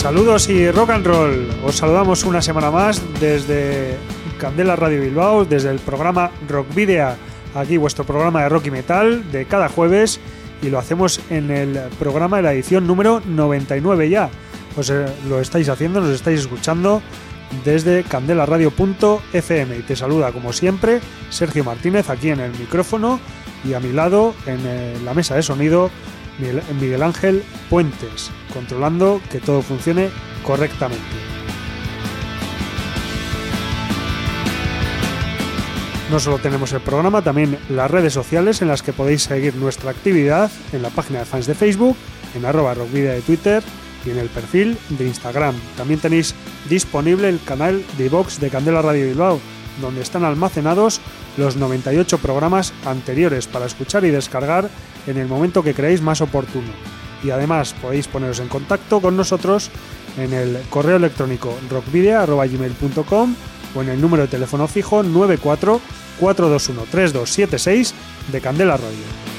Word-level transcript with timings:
Saludos 0.00 0.48
y 0.48 0.70
rock 0.70 0.90
and 0.90 1.06
roll. 1.06 1.46
Os 1.62 1.76
saludamos 1.76 2.24
una 2.24 2.40
semana 2.40 2.70
más 2.70 3.02
desde 3.20 3.98
Candela 4.38 4.74
Radio 4.74 5.02
Bilbao, 5.02 5.44
desde 5.44 5.70
el 5.70 5.78
programa 5.78 6.30
Rock 6.48 6.74
Video. 6.74 7.10
Aquí 7.54 7.76
vuestro 7.76 8.04
programa 8.04 8.42
de 8.42 8.48
rock 8.48 8.68
y 8.68 8.70
metal 8.70 9.30
de 9.30 9.44
cada 9.44 9.68
jueves 9.68 10.18
y 10.62 10.70
lo 10.70 10.78
hacemos 10.78 11.20
en 11.28 11.50
el 11.50 11.78
programa 11.98 12.38
de 12.38 12.42
la 12.44 12.54
edición 12.54 12.86
número 12.86 13.20
99 13.26 14.08
ya. 14.08 14.30
Os 14.74 14.88
eh, 14.88 15.04
lo 15.28 15.38
estáis 15.38 15.68
haciendo, 15.68 16.00
nos 16.00 16.14
estáis 16.14 16.40
escuchando 16.40 17.02
desde 17.62 18.02
candelaradio.fm 18.02 19.76
y 19.76 19.82
te 19.82 19.96
saluda 19.96 20.32
como 20.32 20.54
siempre 20.54 21.00
Sergio 21.28 21.62
Martínez 21.62 22.08
aquí 22.08 22.30
en 22.30 22.40
el 22.40 22.52
micrófono 22.52 23.20
y 23.64 23.74
a 23.74 23.80
mi 23.80 23.92
lado 23.92 24.34
en 24.46 24.60
eh, 24.64 24.96
la 25.04 25.12
mesa 25.12 25.34
de 25.34 25.42
sonido 25.42 25.90
Miguel 26.80 27.02
Ángel 27.02 27.42
Puentes, 27.68 28.30
controlando 28.52 29.20
que 29.30 29.38
todo 29.40 29.62
funcione 29.62 30.08
correctamente. 30.44 31.30
No 36.10 36.18
solo 36.18 36.38
tenemos 36.38 36.72
el 36.72 36.80
programa, 36.80 37.22
también 37.22 37.56
las 37.68 37.88
redes 37.88 38.12
sociales 38.12 38.62
en 38.62 38.68
las 38.68 38.82
que 38.82 38.92
podéis 38.92 39.22
seguir 39.22 39.54
nuestra 39.54 39.92
actividad 39.92 40.50
en 40.72 40.82
la 40.82 40.90
página 40.90 41.20
de 41.20 41.24
fans 41.24 41.46
de 41.46 41.54
Facebook, 41.54 41.96
en 42.34 42.44
arroba 42.44 42.74
rockvidia 42.74 43.12
de 43.12 43.20
Twitter 43.20 43.62
y 44.04 44.10
en 44.10 44.18
el 44.18 44.28
perfil 44.28 44.76
de 44.88 45.06
Instagram. 45.06 45.54
También 45.76 46.00
tenéis 46.00 46.34
disponible 46.68 47.28
el 47.28 47.40
canal 47.44 47.84
de 47.96 48.06
iVox 48.06 48.40
de 48.40 48.50
Candela 48.50 48.82
Radio 48.82 49.06
Bilbao, 49.06 49.40
donde 49.80 50.02
están 50.02 50.24
almacenados 50.24 51.00
los 51.36 51.56
98 51.56 52.18
programas 52.18 52.72
anteriores 52.84 53.46
para 53.46 53.66
escuchar 53.66 54.04
y 54.04 54.10
descargar 54.10 54.68
en 55.06 55.16
el 55.16 55.26
momento 55.26 55.62
que 55.62 55.74
creáis 55.74 56.02
más 56.02 56.20
oportuno. 56.20 56.72
Y 57.22 57.30
además 57.30 57.74
podéis 57.80 58.08
poneros 58.08 58.40
en 58.40 58.48
contacto 58.48 59.00
con 59.00 59.16
nosotros 59.16 59.70
en 60.16 60.32
el 60.32 60.58
correo 60.70 60.96
electrónico 60.96 61.56
rockvidea.gmail.com 61.70 63.34
o 63.74 63.82
en 63.82 63.88
el 63.88 64.00
número 64.00 64.22
de 64.24 64.28
teléfono 64.28 64.66
fijo 64.66 65.02
94 65.02 65.80
421 66.18 66.86
3276 66.90 67.94
de 68.32 68.40
Candela 68.40 68.76
Radio. 68.76 69.30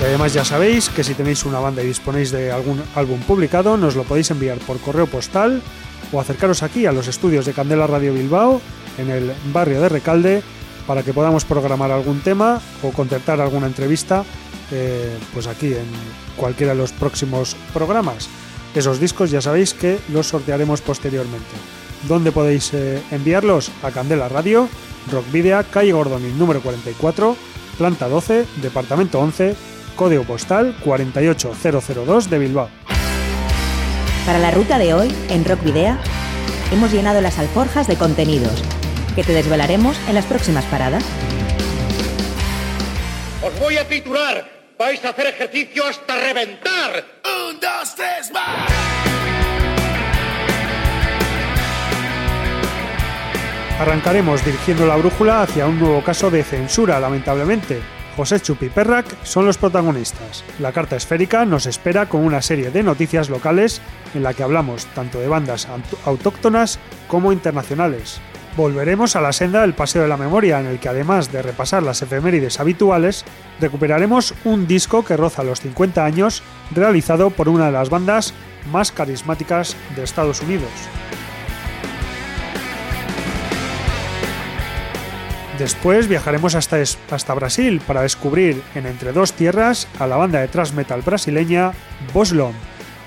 Y 0.00 0.04
además 0.04 0.32
ya 0.32 0.44
sabéis 0.44 0.88
que 0.90 1.02
si 1.02 1.14
tenéis 1.14 1.44
una 1.44 1.58
banda 1.58 1.82
y 1.82 1.86
disponéis 1.86 2.30
de 2.30 2.52
algún 2.52 2.80
álbum 2.94 3.18
publicado, 3.20 3.76
nos 3.76 3.96
lo 3.96 4.04
podéis 4.04 4.30
enviar 4.30 4.58
por 4.58 4.78
correo 4.78 5.06
postal 5.06 5.60
o 6.12 6.20
acercaros 6.20 6.62
aquí 6.62 6.86
a 6.86 6.92
los 6.92 7.08
estudios 7.08 7.46
de 7.46 7.52
Candela 7.52 7.86
Radio 7.86 8.14
Bilbao, 8.14 8.60
en 8.98 9.10
el 9.10 9.32
barrio 9.52 9.80
de 9.80 9.88
Recalde, 9.88 10.42
para 10.86 11.02
que 11.02 11.12
podamos 11.12 11.44
programar 11.44 11.90
algún 11.90 12.20
tema 12.20 12.60
o 12.82 12.90
contactar 12.92 13.40
alguna 13.40 13.66
entrevista 13.66 14.24
eh, 14.70 15.18
pues 15.32 15.46
aquí 15.46 15.68
en 15.68 15.86
cualquiera 16.36 16.72
de 16.72 16.78
los 16.78 16.92
próximos 16.92 17.56
programas. 17.72 18.28
Esos 18.74 19.00
discos 19.00 19.30
ya 19.30 19.40
sabéis 19.40 19.74
que 19.74 19.98
los 20.12 20.28
sortearemos 20.28 20.80
posteriormente. 20.80 21.46
¿Dónde 22.06 22.32
podéis 22.32 22.72
eh, 22.74 23.02
enviarlos? 23.10 23.70
A 23.82 23.90
Candela 23.90 24.28
Radio, 24.28 24.68
Rock 25.10 25.30
Video, 25.32 25.64
calle 25.70 25.92
Gordoni 25.92 26.32
número 26.32 26.60
44, 26.60 27.36
planta 27.76 28.08
12, 28.08 28.46
departamento 28.62 29.20
11, 29.20 29.56
código 29.96 30.24
postal 30.24 30.76
48002 30.84 32.30
de 32.30 32.38
Bilbao. 32.38 32.77
Para 34.28 34.40
la 34.40 34.50
ruta 34.50 34.76
de 34.76 34.92
hoy, 34.92 35.08
en 35.30 35.42
Rock 35.42 35.62
Video, 35.64 35.96
hemos 36.70 36.92
llenado 36.92 37.22
las 37.22 37.38
alforjas 37.38 37.86
de 37.86 37.96
contenidos 37.96 38.62
que 39.16 39.24
te 39.24 39.32
desvelaremos 39.32 39.98
en 40.06 40.14
las 40.14 40.26
próximas 40.26 40.66
paradas. 40.66 41.02
Os 43.42 43.58
voy 43.58 43.78
a 43.78 43.88
titular. 43.88 44.46
Vais 44.78 45.02
a 45.02 45.08
hacer 45.08 45.28
ejercicio 45.28 45.82
hasta 45.86 46.14
reventar. 46.14 47.06
Un, 47.24 47.58
dos, 47.58 47.94
tres, 47.96 48.30
más. 48.30 48.70
Arrancaremos 53.80 54.44
dirigiendo 54.44 54.84
la 54.84 54.96
brújula 54.96 55.40
hacia 55.40 55.64
un 55.64 55.80
nuevo 55.80 56.04
caso 56.04 56.30
de 56.30 56.44
censura, 56.44 57.00
lamentablemente, 57.00 57.80
José 58.18 58.40
Chupi 58.40 58.66
y 58.66 58.68
Perrac 58.68 59.06
son 59.22 59.46
los 59.46 59.58
protagonistas. 59.58 60.42
La 60.58 60.72
carta 60.72 60.96
esférica 60.96 61.44
nos 61.44 61.66
espera 61.66 62.08
con 62.08 62.24
una 62.24 62.42
serie 62.42 62.72
de 62.72 62.82
noticias 62.82 63.30
locales 63.30 63.80
en 64.12 64.24
la 64.24 64.34
que 64.34 64.42
hablamos 64.42 64.86
tanto 64.86 65.20
de 65.20 65.28
bandas 65.28 65.68
autóctonas 66.04 66.80
como 67.06 67.30
internacionales. 67.30 68.20
Volveremos 68.56 69.14
a 69.14 69.20
la 69.20 69.32
senda 69.32 69.60
del 69.60 69.74
Paseo 69.74 70.02
de 70.02 70.08
la 70.08 70.16
Memoria, 70.16 70.58
en 70.58 70.66
el 70.66 70.80
que 70.80 70.88
además 70.88 71.30
de 71.30 71.42
repasar 71.42 71.84
las 71.84 72.02
efemérides 72.02 72.58
habituales, 72.58 73.24
recuperaremos 73.60 74.34
un 74.42 74.66
disco 74.66 75.04
que 75.04 75.16
roza 75.16 75.44
los 75.44 75.60
50 75.60 76.04
años, 76.04 76.42
realizado 76.74 77.30
por 77.30 77.48
una 77.48 77.66
de 77.66 77.72
las 77.72 77.88
bandas 77.88 78.34
más 78.72 78.90
carismáticas 78.90 79.76
de 79.94 80.02
Estados 80.02 80.42
Unidos. 80.42 80.72
Después 85.58 86.06
viajaremos 86.06 86.54
hasta, 86.54 86.76
hasta 87.10 87.34
Brasil 87.34 87.80
para 87.84 88.02
descubrir 88.02 88.62
en 88.76 88.86
Entre 88.86 89.12
Dos 89.12 89.32
Tierras 89.32 89.88
a 89.98 90.06
la 90.06 90.16
banda 90.16 90.40
de 90.40 90.46
thrash 90.46 90.72
metal 90.72 91.02
brasileña 91.02 91.72
Boslom, 92.14 92.52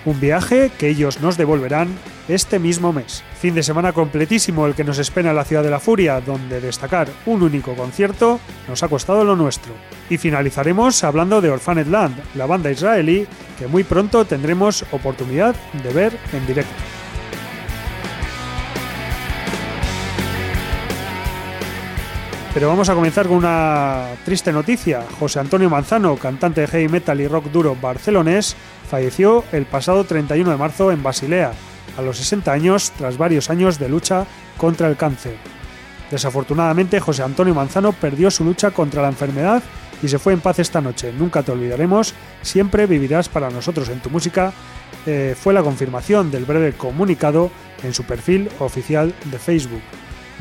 un 0.03 0.19
viaje 0.19 0.69
que 0.77 0.89
ellos 0.89 1.21
nos 1.21 1.37
devolverán 1.37 1.87
este 2.27 2.59
mismo 2.59 2.91
mes. 2.91 3.23
Fin 3.39 3.55
de 3.55 3.63
semana 3.63 3.93
completísimo 3.93 4.65
el 4.65 4.75
que 4.75 4.83
nos 4.83 4.99
espera 4.99 5.29
en 5.29 5.37
la 5.37 5.45
Ciudad 5.45 5.63
de 5.63 5.69
la 5.69 5.79
Furia, 5.79 6.19
donde 6.19 6.59
destacar 6.59 7.07
un 7.25 7.41
único 7.41 7.73
concierto 7.73 8.41
nos 8.67 8.83
ha 8.83 8.89
costado 8.89 9.23
lo 9.23 9.37
nuestro. 9.37 9.71
Y 10.09 10.17
finalizaremos 10.17 11.05
hablando 11.05 11.39
de 11.39 11.49
Orphaned 11.49 11.87
Land, 11.87 12.17
la 12.35 12.47
banda 12.47 12.69
israelí 12.69 13.27
que 13.57 13.67
muy 13.67 13.85
pronto 13.85 14.25
tendremos 14.25 14.83
oportunidad 14.91 15.55
de 15.83 15.93
ver 15.93 16.17
en 16.33 16.45
directo. 16.45 17.00
Pero 22.53 22.67
vamos 22.67 22.89
a 22.89 22.95
comenzar 22.95 23.27
con 23.27 23.37
una 23.37 24.07
triste 24.25 24.51
noticia. 24.51 25.05
José 25.19 25.39
Antonio 25.39 25.69
Manzano, 25.69 26.17
cantante 26.17 26.59
de 26.59 26.67
heavy 26.67 26.89
metal 26.89 27.21
y 27.21 27.27
rock 27.27 27.45
duro 27.45 27.77
barcelonés, 27.81 28.57
falleció 28.89 29.45
el 29.53 29.65
pasado 29.65 30.03
31 30.03 30.51
de 30.51 30.57
marzo 30.57 30.91
en 30.91 31.01
Basilea, 31.01 31.53
a 31.97 32.01
los 32.01 32.17
60 32.17 32.51
años 32.51 32.91
tras 32.97 33.17
varios 33.17 33.49
años 33.49 33.79
de 33.79 33.87
lucha 33.87 34.25
contra 34.57 34.89
el 34.89 34.97
cáncer. 34.97 35.37
Desafortunadamente, 36.11 36.99
José 36.99 37.23
Antonio 37.23 37.55
Manzano 37.55 37.93
perdió 37.93 38.29
su 38.29 38.43
lucha 38.43 38.71
contra 38.71 39.01
la 39.01 39.07
enfermedad 39.07 39.63
y 40.03 40.09
se 40.09 40.19
fue 40.19 40.33
en 40.33 40.41
paz 40.41 40.59
esta 40.59 40.81
noche. 40.81 41.13
Nunca 41.17 41.43
te 41.43 41.53
olvidaremos, 41.53 42.13
siempre 42.41 42.85
vivirás 42.85 43.29
para 43.29 43.49
nosotros 43.49 43.87
en 43.87 44.01
tu 44.01 44.09
música. 44.09 44.51
Eh, 45.05 45.35
fue 45.39 45.53
la 45.53 45.63
confirmación 45.63 46.29
del 46.29 46.43
breve 46.43 46.73
comunicado 46.73 47.49
en 47.81 47.93
su 47.93 48.03
perfil 48.03 48.49
oficial 48.59 49.15
de 49.31 49.39
Facebook. 49.39 49.81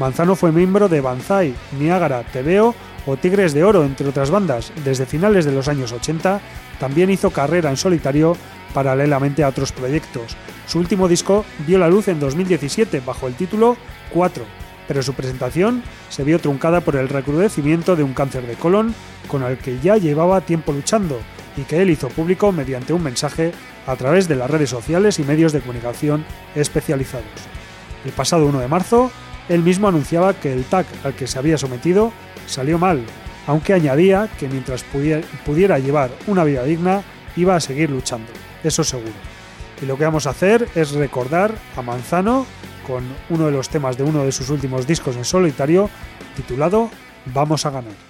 Manzano 0.00 0.34
fue 0.34 0.50
miembro 0.50 0.88
de 0.88 1.02
Banzai, 1.02 1.55
Niágara, 1.79 2.23
Tebeo 2.23 2.75
o 3.05 3.19
Tigres 3.19 3.52
de 3.52 3.64
Oro, 3.64 3.85
entre 3.85 4.08
otras 4.08 4.31
bandas. 4.31 4.73
Desde 4.82 5.05
finales 5.05 5.44
de 5.44 5.52
los 5.52 5.69
años 5.69 5.93
80 5.93 6.41
también 6.79 7.11
hizo 7.11 7.29
carrera 7.29 7.69
en 7.69 7.76
solitario 7.76 8.35
paralelamente 8.73 9.44
a 9.44 9.49
otros 9.49 9.73
proyectos. 9.73 10.38
Su 10.67 10.79
último 10.79 11.06
disco 11.06 11.44
vio 11.67 11.79
la 11.79 11.91
luz 11.91 12.08
en 12.08 12.19
2017 12.19 13.00
bajo 13.00 13.26
el 13.26 13.35
título 13.35 13.76
4, 14.14 14.43
pero 14.88 15.02
su 15.02 15.12
presentación 15.12 15.82
se 16.08 16.25
vio 16.25 16.38
truncada 16.38 16.81
por 16.81 16.96
el 16.96 17.11
recrudecimiento 17.11 17.94
de 17.94 18.03
un 18.03 18.14
cáncer 18.14 18.46
de 18.46 18.55
colon 18.55 18.94
con 19.29 19.43
el 19.43 19.58
que 19.58 19.81
ya 19.81 19.99
llevaba 19.99 20.41
tiempo 20.41 20.73
luchando 20.73 21.20
y 21.58 21.64
que 21.64 21.82
él 21.82 21.91
hizo 21.91 22.08
público 22.08 22.53
mediante 22.53 22.94
un 22.94 23.03
mensaje 23.03 23.53
a 23.87 23.96
través 23.96 24.29
de 24.29 24.37
las 24.37 24.50
redes 24.50 24.70
sociales 24.70 25.19
y 25.19 25.25
medios 25.25 25.53
de 25.53 25.61
comunicación 25.61 26.25
especializados. 26.55 27.26
El 28.06 28.12
pasado 28.12 28.46
1 28.46 28.61
de 28.61 28.69
marzo, 28.69 29.11
él 29.50 29.64
mismo 29.64 29.88
anunciaba 29.88 30.32
que 30.32 30.52
el 30.52 30.64
TAC 30.64 30.87
al 31.05 31.14
que 31.14 31.26
se 31.26 31.38
había 31.38 31.58
sometido 31.58 32.12
salió 32.47 32.79
mal, 32.79 33.05
aunque 33.49 33.75
añadía 33.75 34.29
que 34.38 34.49
mientras 34.49 34.85
pudiera 35.44 35.79
llevar 35.81 36.11
una 36.29 36.44
vida 36.44 36.62
digna, 36.62 37.02
iba 37.37 37.56
a 37.56 37.61
seguir 37.61 37.91
luchando, 37.91 38.31
eso 38.62 38.85
seguro. 38.85 39.12
Y 39.82 39.87
lo 39.87 39.99
que 39.99 40.05
vamos 40.05 40.29
a 40.29 40.31
hacer 40.31 40.69
es 40.76 40.93
recordar 40.93 41.52
a 41.76 41.82
Manzano 41.82 42.47
con 42.87 43.02
uno 43.29 43.47
de 43.47 43.52
los 43.52 43.69
temas 43.69 43.99
de 43.99 44.05
uno 44.05 44.25
de 44.25 44.31
sus 44.31 44.50
últimos 44.50 44.87
discos 44.87 45.17
en 45.17 45.25
solitario, 45.25 45.91
titulado 46.37 46.88
Vamos 47.26 47.67
a 47.67 47.70
ganar. 47.70 48.09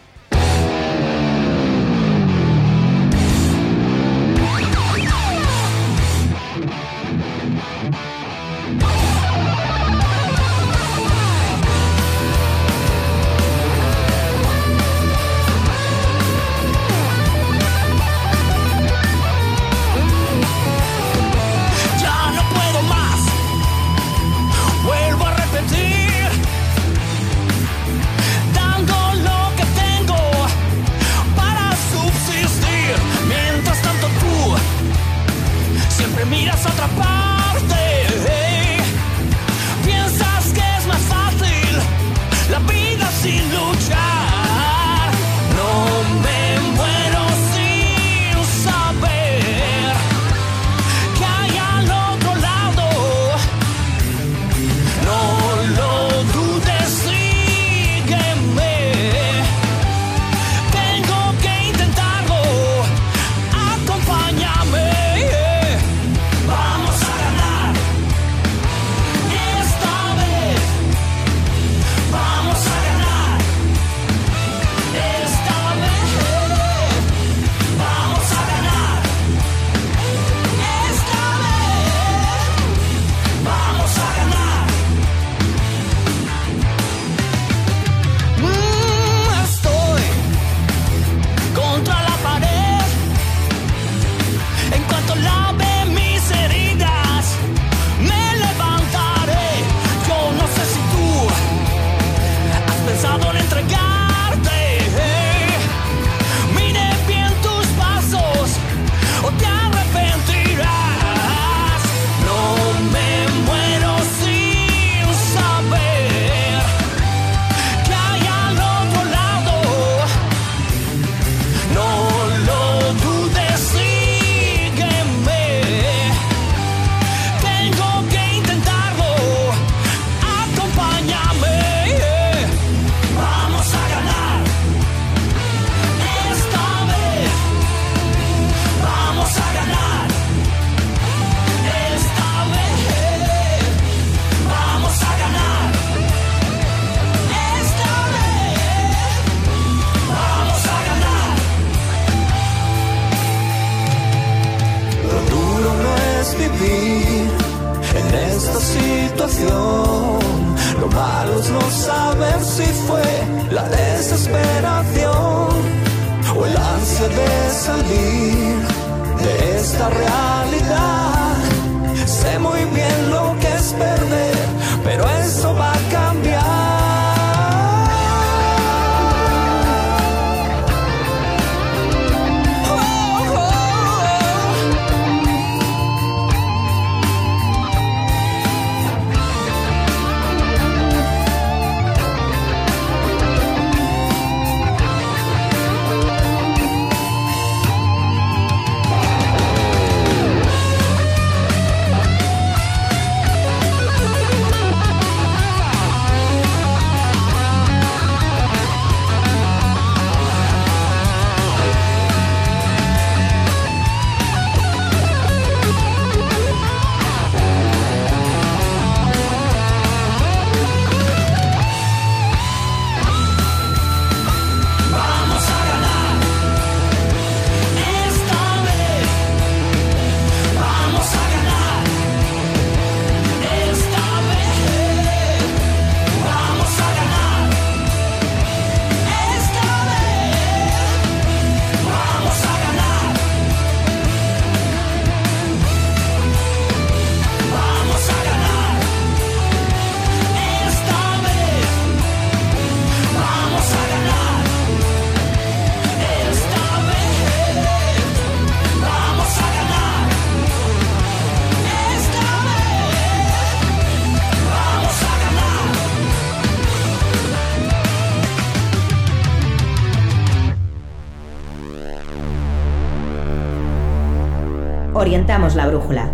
Orientamos 275.11 275.57
la 275.57 275.67
brújula, 275.67 276.09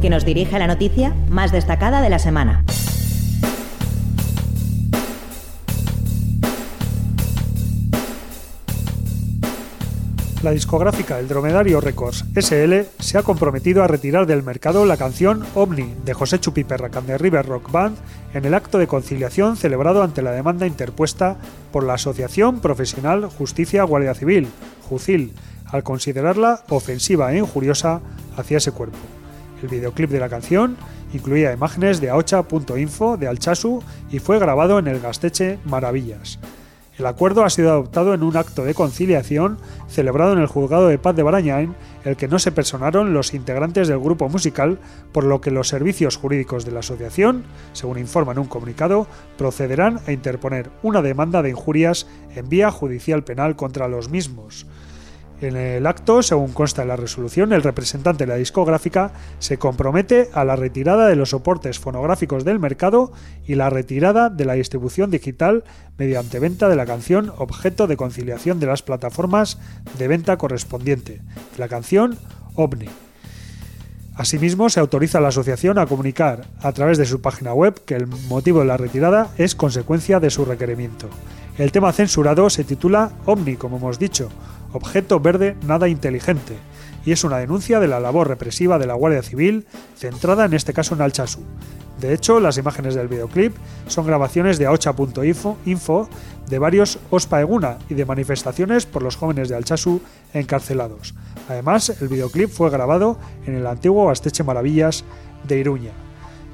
que 0.00 0.08
nos 0.08 0.24
dirige 0.24 0.56
a 0.56 0.58
la 0.58 0.66
noticia 0.66 1.14
más 1.28 1.52
destacada 1.52 2.00
de 2.00 2.08
la 2.08 2.18
semana. 2.18 2.64
La 10.42 10.50
discográfica 10.50 11.18
El 11.18 11.28
Dromedario 11.28 11.82
Records 11.82 12.24
SL 12.34 12.86
se 12.98 13.18
ha 13.18 13.22
comprometido 13.22 13.84
a 13.84 13.86
retirar 13.86 14.24
del 14.24 14.42
mercado 14.42 14.86
la 14.86 14.96
canción 14.96 15.44
Omni 15.54 15.92
de 16.02 16.14
José 16.14 16.40
Chupiperra 16.40 16.86
and 16.86 17.06
the 17.06 17.18
River 17.18 17.44
Rock 17.44 17.70
Band 17.70 17.98
en 18.32 18.46
el 18.46 18.54
acto 18.54 18.78
de 18.78 18.86
conciliación 18.86 19.58
celebrado 19.58 20.02
ante 20.02 20.22
la 20.22 20.32
demanda 20.32 20.66
interpuesta 20.66 21.36
por 21.70 21.84
la 21.84 21.94
Asociación 21.94 22.60
Profesional 22.60 23.26
Justicia 23.26 23.84
Guardia 23.84 24.14
Civil, 24.14 24.48
JUCIL, 24.88 25.34
al 25.72 25.82
considerarla 25.82 26.62
ofensiva 26.68 27.32
e 27.32 27.38
injuriosa 27.38 28.00
hacia 28.36 28.58
ese 28.58 28.70
cuerpo. 28.70 28.98
El 29.62 29.68
videoclip 29.68 30.10
de 30.10 30.20
la 30.20 30.28
canción 30.28 30.76
incluía 31.12 31.52
imágenes 31.52 32.00
de 32.00 32.10
aocha.info 32.10 33.16
de 33.16 33.28
Alchasu 33.28 33.82
y 34.10 34.18
fue 34.18 34.38
grabado 34.38 34.78
en 34.78 34.86
el 34.86 35.00
Gasteche 35.00 35.58
Maravillas. 35.64 36.38
El 36.98 37.06
acuerdo 37.06 37.42
ha 37.42 37.50
sido 37.50 37.70
adoptado 37.70 38.12
en 38.12 38.22
un 38.22 38.36
acto 38.36 38.64
de 38.64 38.74
conciliación 38.74 39.56
celebrado 39.88 40.34
en 40.34 40.40
el 40.40 40.46
juzgado 40.46 40.88
de 40.88 40.98
paz 40.98 41.16
de 41.16 41.22
Barañáin, 41.22 41.74
el 42.04 42.16
que 42.16 42.28
no 42.28 42.38
se 42.38 42.52
personaron 42.52 43.14
los 43.14 43.32
integrantes 43.32 43.88
del 43.88 43.98
grupo 43.98 44.28
musical, 44.28 44.78
por 45.10 45.24
lo 45.24 45.40
que 45.40 45.50
los 45.50 45.68
servicios 45.68 46.16
jurídicos 46.16 46.66
de 46.66 46.72
la 46.72 46.80
asociación, 46.80 47.44
según 47.72 47.98
informa 47.98 48.32
en 48.32 48.40
un 48.40 48.46
comunicado, 48.46 49.06
procederán 49.38 50.00
a 50.06 50.12
interponer 50.12 50.70
una 50.82 51.00
demanda 51.00 51.40
de 51.40 51.50
injurias 51.50 52.06
en 52.34 52.48
vía 52.50 52.70
judicial 52.70 53.24
penal 53.24 53.56
contra 53.56 53.88
los 53.88 54.10
mismos. 54.10 54.66
En 55.42 55.56
el 55.56 55.88
acto, 55.88 56.22
según 56.22 56.52
consta 56.52 56.82
en 56.82 56.88
la 56.88 56.94
resolución, 56.94 57.52
el 57.52 57.64
representante 57.64 58.26
de 58.26 58.32
la 58.32 58.36
discográfica 58.36 59.10
se 59.40 59.58
compromete 59.58 60.30
a 60.34 60.44
la 60.44 60.54
retirada 60.54 61.08
de 61.08 61.16
los 61.16 61.30
soportes 61.30 61.80
fonográficos 61.80 62.44
del 62.44 62.60
mercado 62.60 63.10
y 63.44 63.56
la 63.56 63.68
retirada 63.68 64.30
de 64.30 64.44
la 64.44 64.52
distribución 64.52 65.10
digital 65.10 65.64
mediante 65.98 66.38
venta 66.38 66.68
de 66.68 66.76
la 66.76 66.86
canción 66.86 67.32
objeto 67.38 67.88
de 67.88 67.96
conciliación 67.96 68.60
de 68.60 68.66
las 68.66 68.84
plataformas 68.84 69.58
de 69.98 70.06
venta 70.06 70.38
correspondiente, 70.38 71.22
la 71.58 71.66
canción 71.66 72.16
OVNI. 72.54 72.86
Asimismo, 74.14 74.70
se 74.70 74.78
autoriza 74.78 75.18
a 75.18 75.22
la 75.22 75.28
asociación 75.28 75.76
a 75.78 75.86
comunicar 75.86 76.46
a 76.60 76.70
través 76.70 76.98
de 76.98 77.06
su 77.06 77.20
página 77.20 77.52
web 77.52 77.82
que 77.84 77.96
el 77.96 78.06
motivo 78.06 78.60
de 78.60 78.66
la 78.66 78.76
retirada 78.76 79.32
es 79.38 79.56
consecuencia 79.56 80.20
de 80.20 80.30
su 80.30 80.44
requerimiento. 80.44 81.08
El 81.58 81.72
tema 81.72 81.92
censurado 81.92 82.48
se 82.48 82.62
titula 82.62 83.10
OVNI, 83.26 83.56
como 83.56 83.78
hemos 83.78 83.98
dicho, 83.98 84.30
objeto 84.72 85.20
verde 85.20 85.56
nada 85.66 85.88
inteligente, 85.88 86.56
y 87.04 87.12
es 87.12 87.24
una 87.24 87.38
denuncia 87.38 87.80
de 87.80 87.88
la 87.88 88.00
labor 88.00 88.28
represiva 88.28 88.78
de 88.78 88.86
la 88.86 88.94
Guardia 88.94 89.22
Civil, 89.22 89.66
centrada 89.96 90.44
en 90.44 90.54
este 90.54 90.72
caso 90.72 90.94
en 90.94 91.02
Alchazu. 91.02 91.40
De 92.00 92.12
hecho, 92.14 92.40
las 92.40 92.58
imágenes 92.58 92.94
del 92.94 93.08
videoclip 93.08 93.54
son 93.86 94.06
grabaciones 94.06 94.58
de 94.58 94.66
aocha.info 94.66 95.56
info 95.66 96.08
de 96.48 96.58
varios 96.58 96.98
Ospa 97.10 97.40
Eguna 97.40 97.78
y 97.88 97.94
de 97.94 98.04
manifestaciones 98.04 98.86
por 98.86 99.02
los 99.02 99.16
jóvenes 99.16 99.48
de 99.48 99.56
Alchazu 99.56 100.00
encarcelados. 100.34 101.14
Además, 101.48 101.90
el 102.00 102.08
videoclip 102.08 102.50
fue 102.50 102.70
grabado 102.70 103.18
en 103.46 103.54
el 103.54 103.66
antiguo 103.66 104.10
Asteche 104.10 104.42
Maravillas 104.42 105.04
de 105.46 105.58
Iruña. 105.58 105.92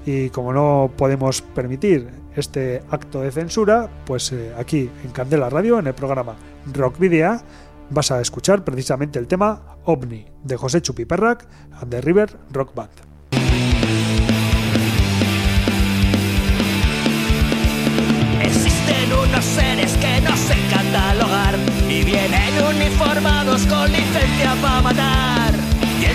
Y 0.04 0.30
como 0.30 0.52
no 0.52 0.90
podemos 0.96 1.42
permitir 1.42 2.08
este 2.37 2.82
acto 2.90 3.20
de 3.20 3.32
censura, 3.32 3.88
pues 4.06 4.32
eh, 4.32 4.52
aquí 4.58 4.90
en 5.04 5.10
Candela 5.10 5.50
Radio, 5.50 5.78
en 5.78 5.87
el 5.87 5.94
programa 5.94 6.37
Rock 6.72 6.98
Video, 6.98 7.40
vas 7.90 8.11
a 8.11 8.21
escuchar 8.21 8.64
precisamente 8.64 9.18
el 9.18 9.26
tema 9.26 9.78
OVNI 9.85 10.26
de 10.45 10.57
José 10.57 10.80
Chupiperrac 10.83 11.47
and 11.80 11.90
the 11.90 12.00
River 12.00 12.38
Rock 12.52 12.75
Band. 12.75 12.90
Existen 18.42 19.12
unos 19.12 19.45
seres 19.45 19.97
que 19.97 20.21
no 20.21 20.37
sé 20.37 20.57
catalogar 20.71 21.54
y 21.88 22.04
vienen 22.04 22.54
uniformados 22.76 23.66
con 23.66 23.90
licencia 23.90 24.54
para 24.62 24.83
matar. 24.83 25.57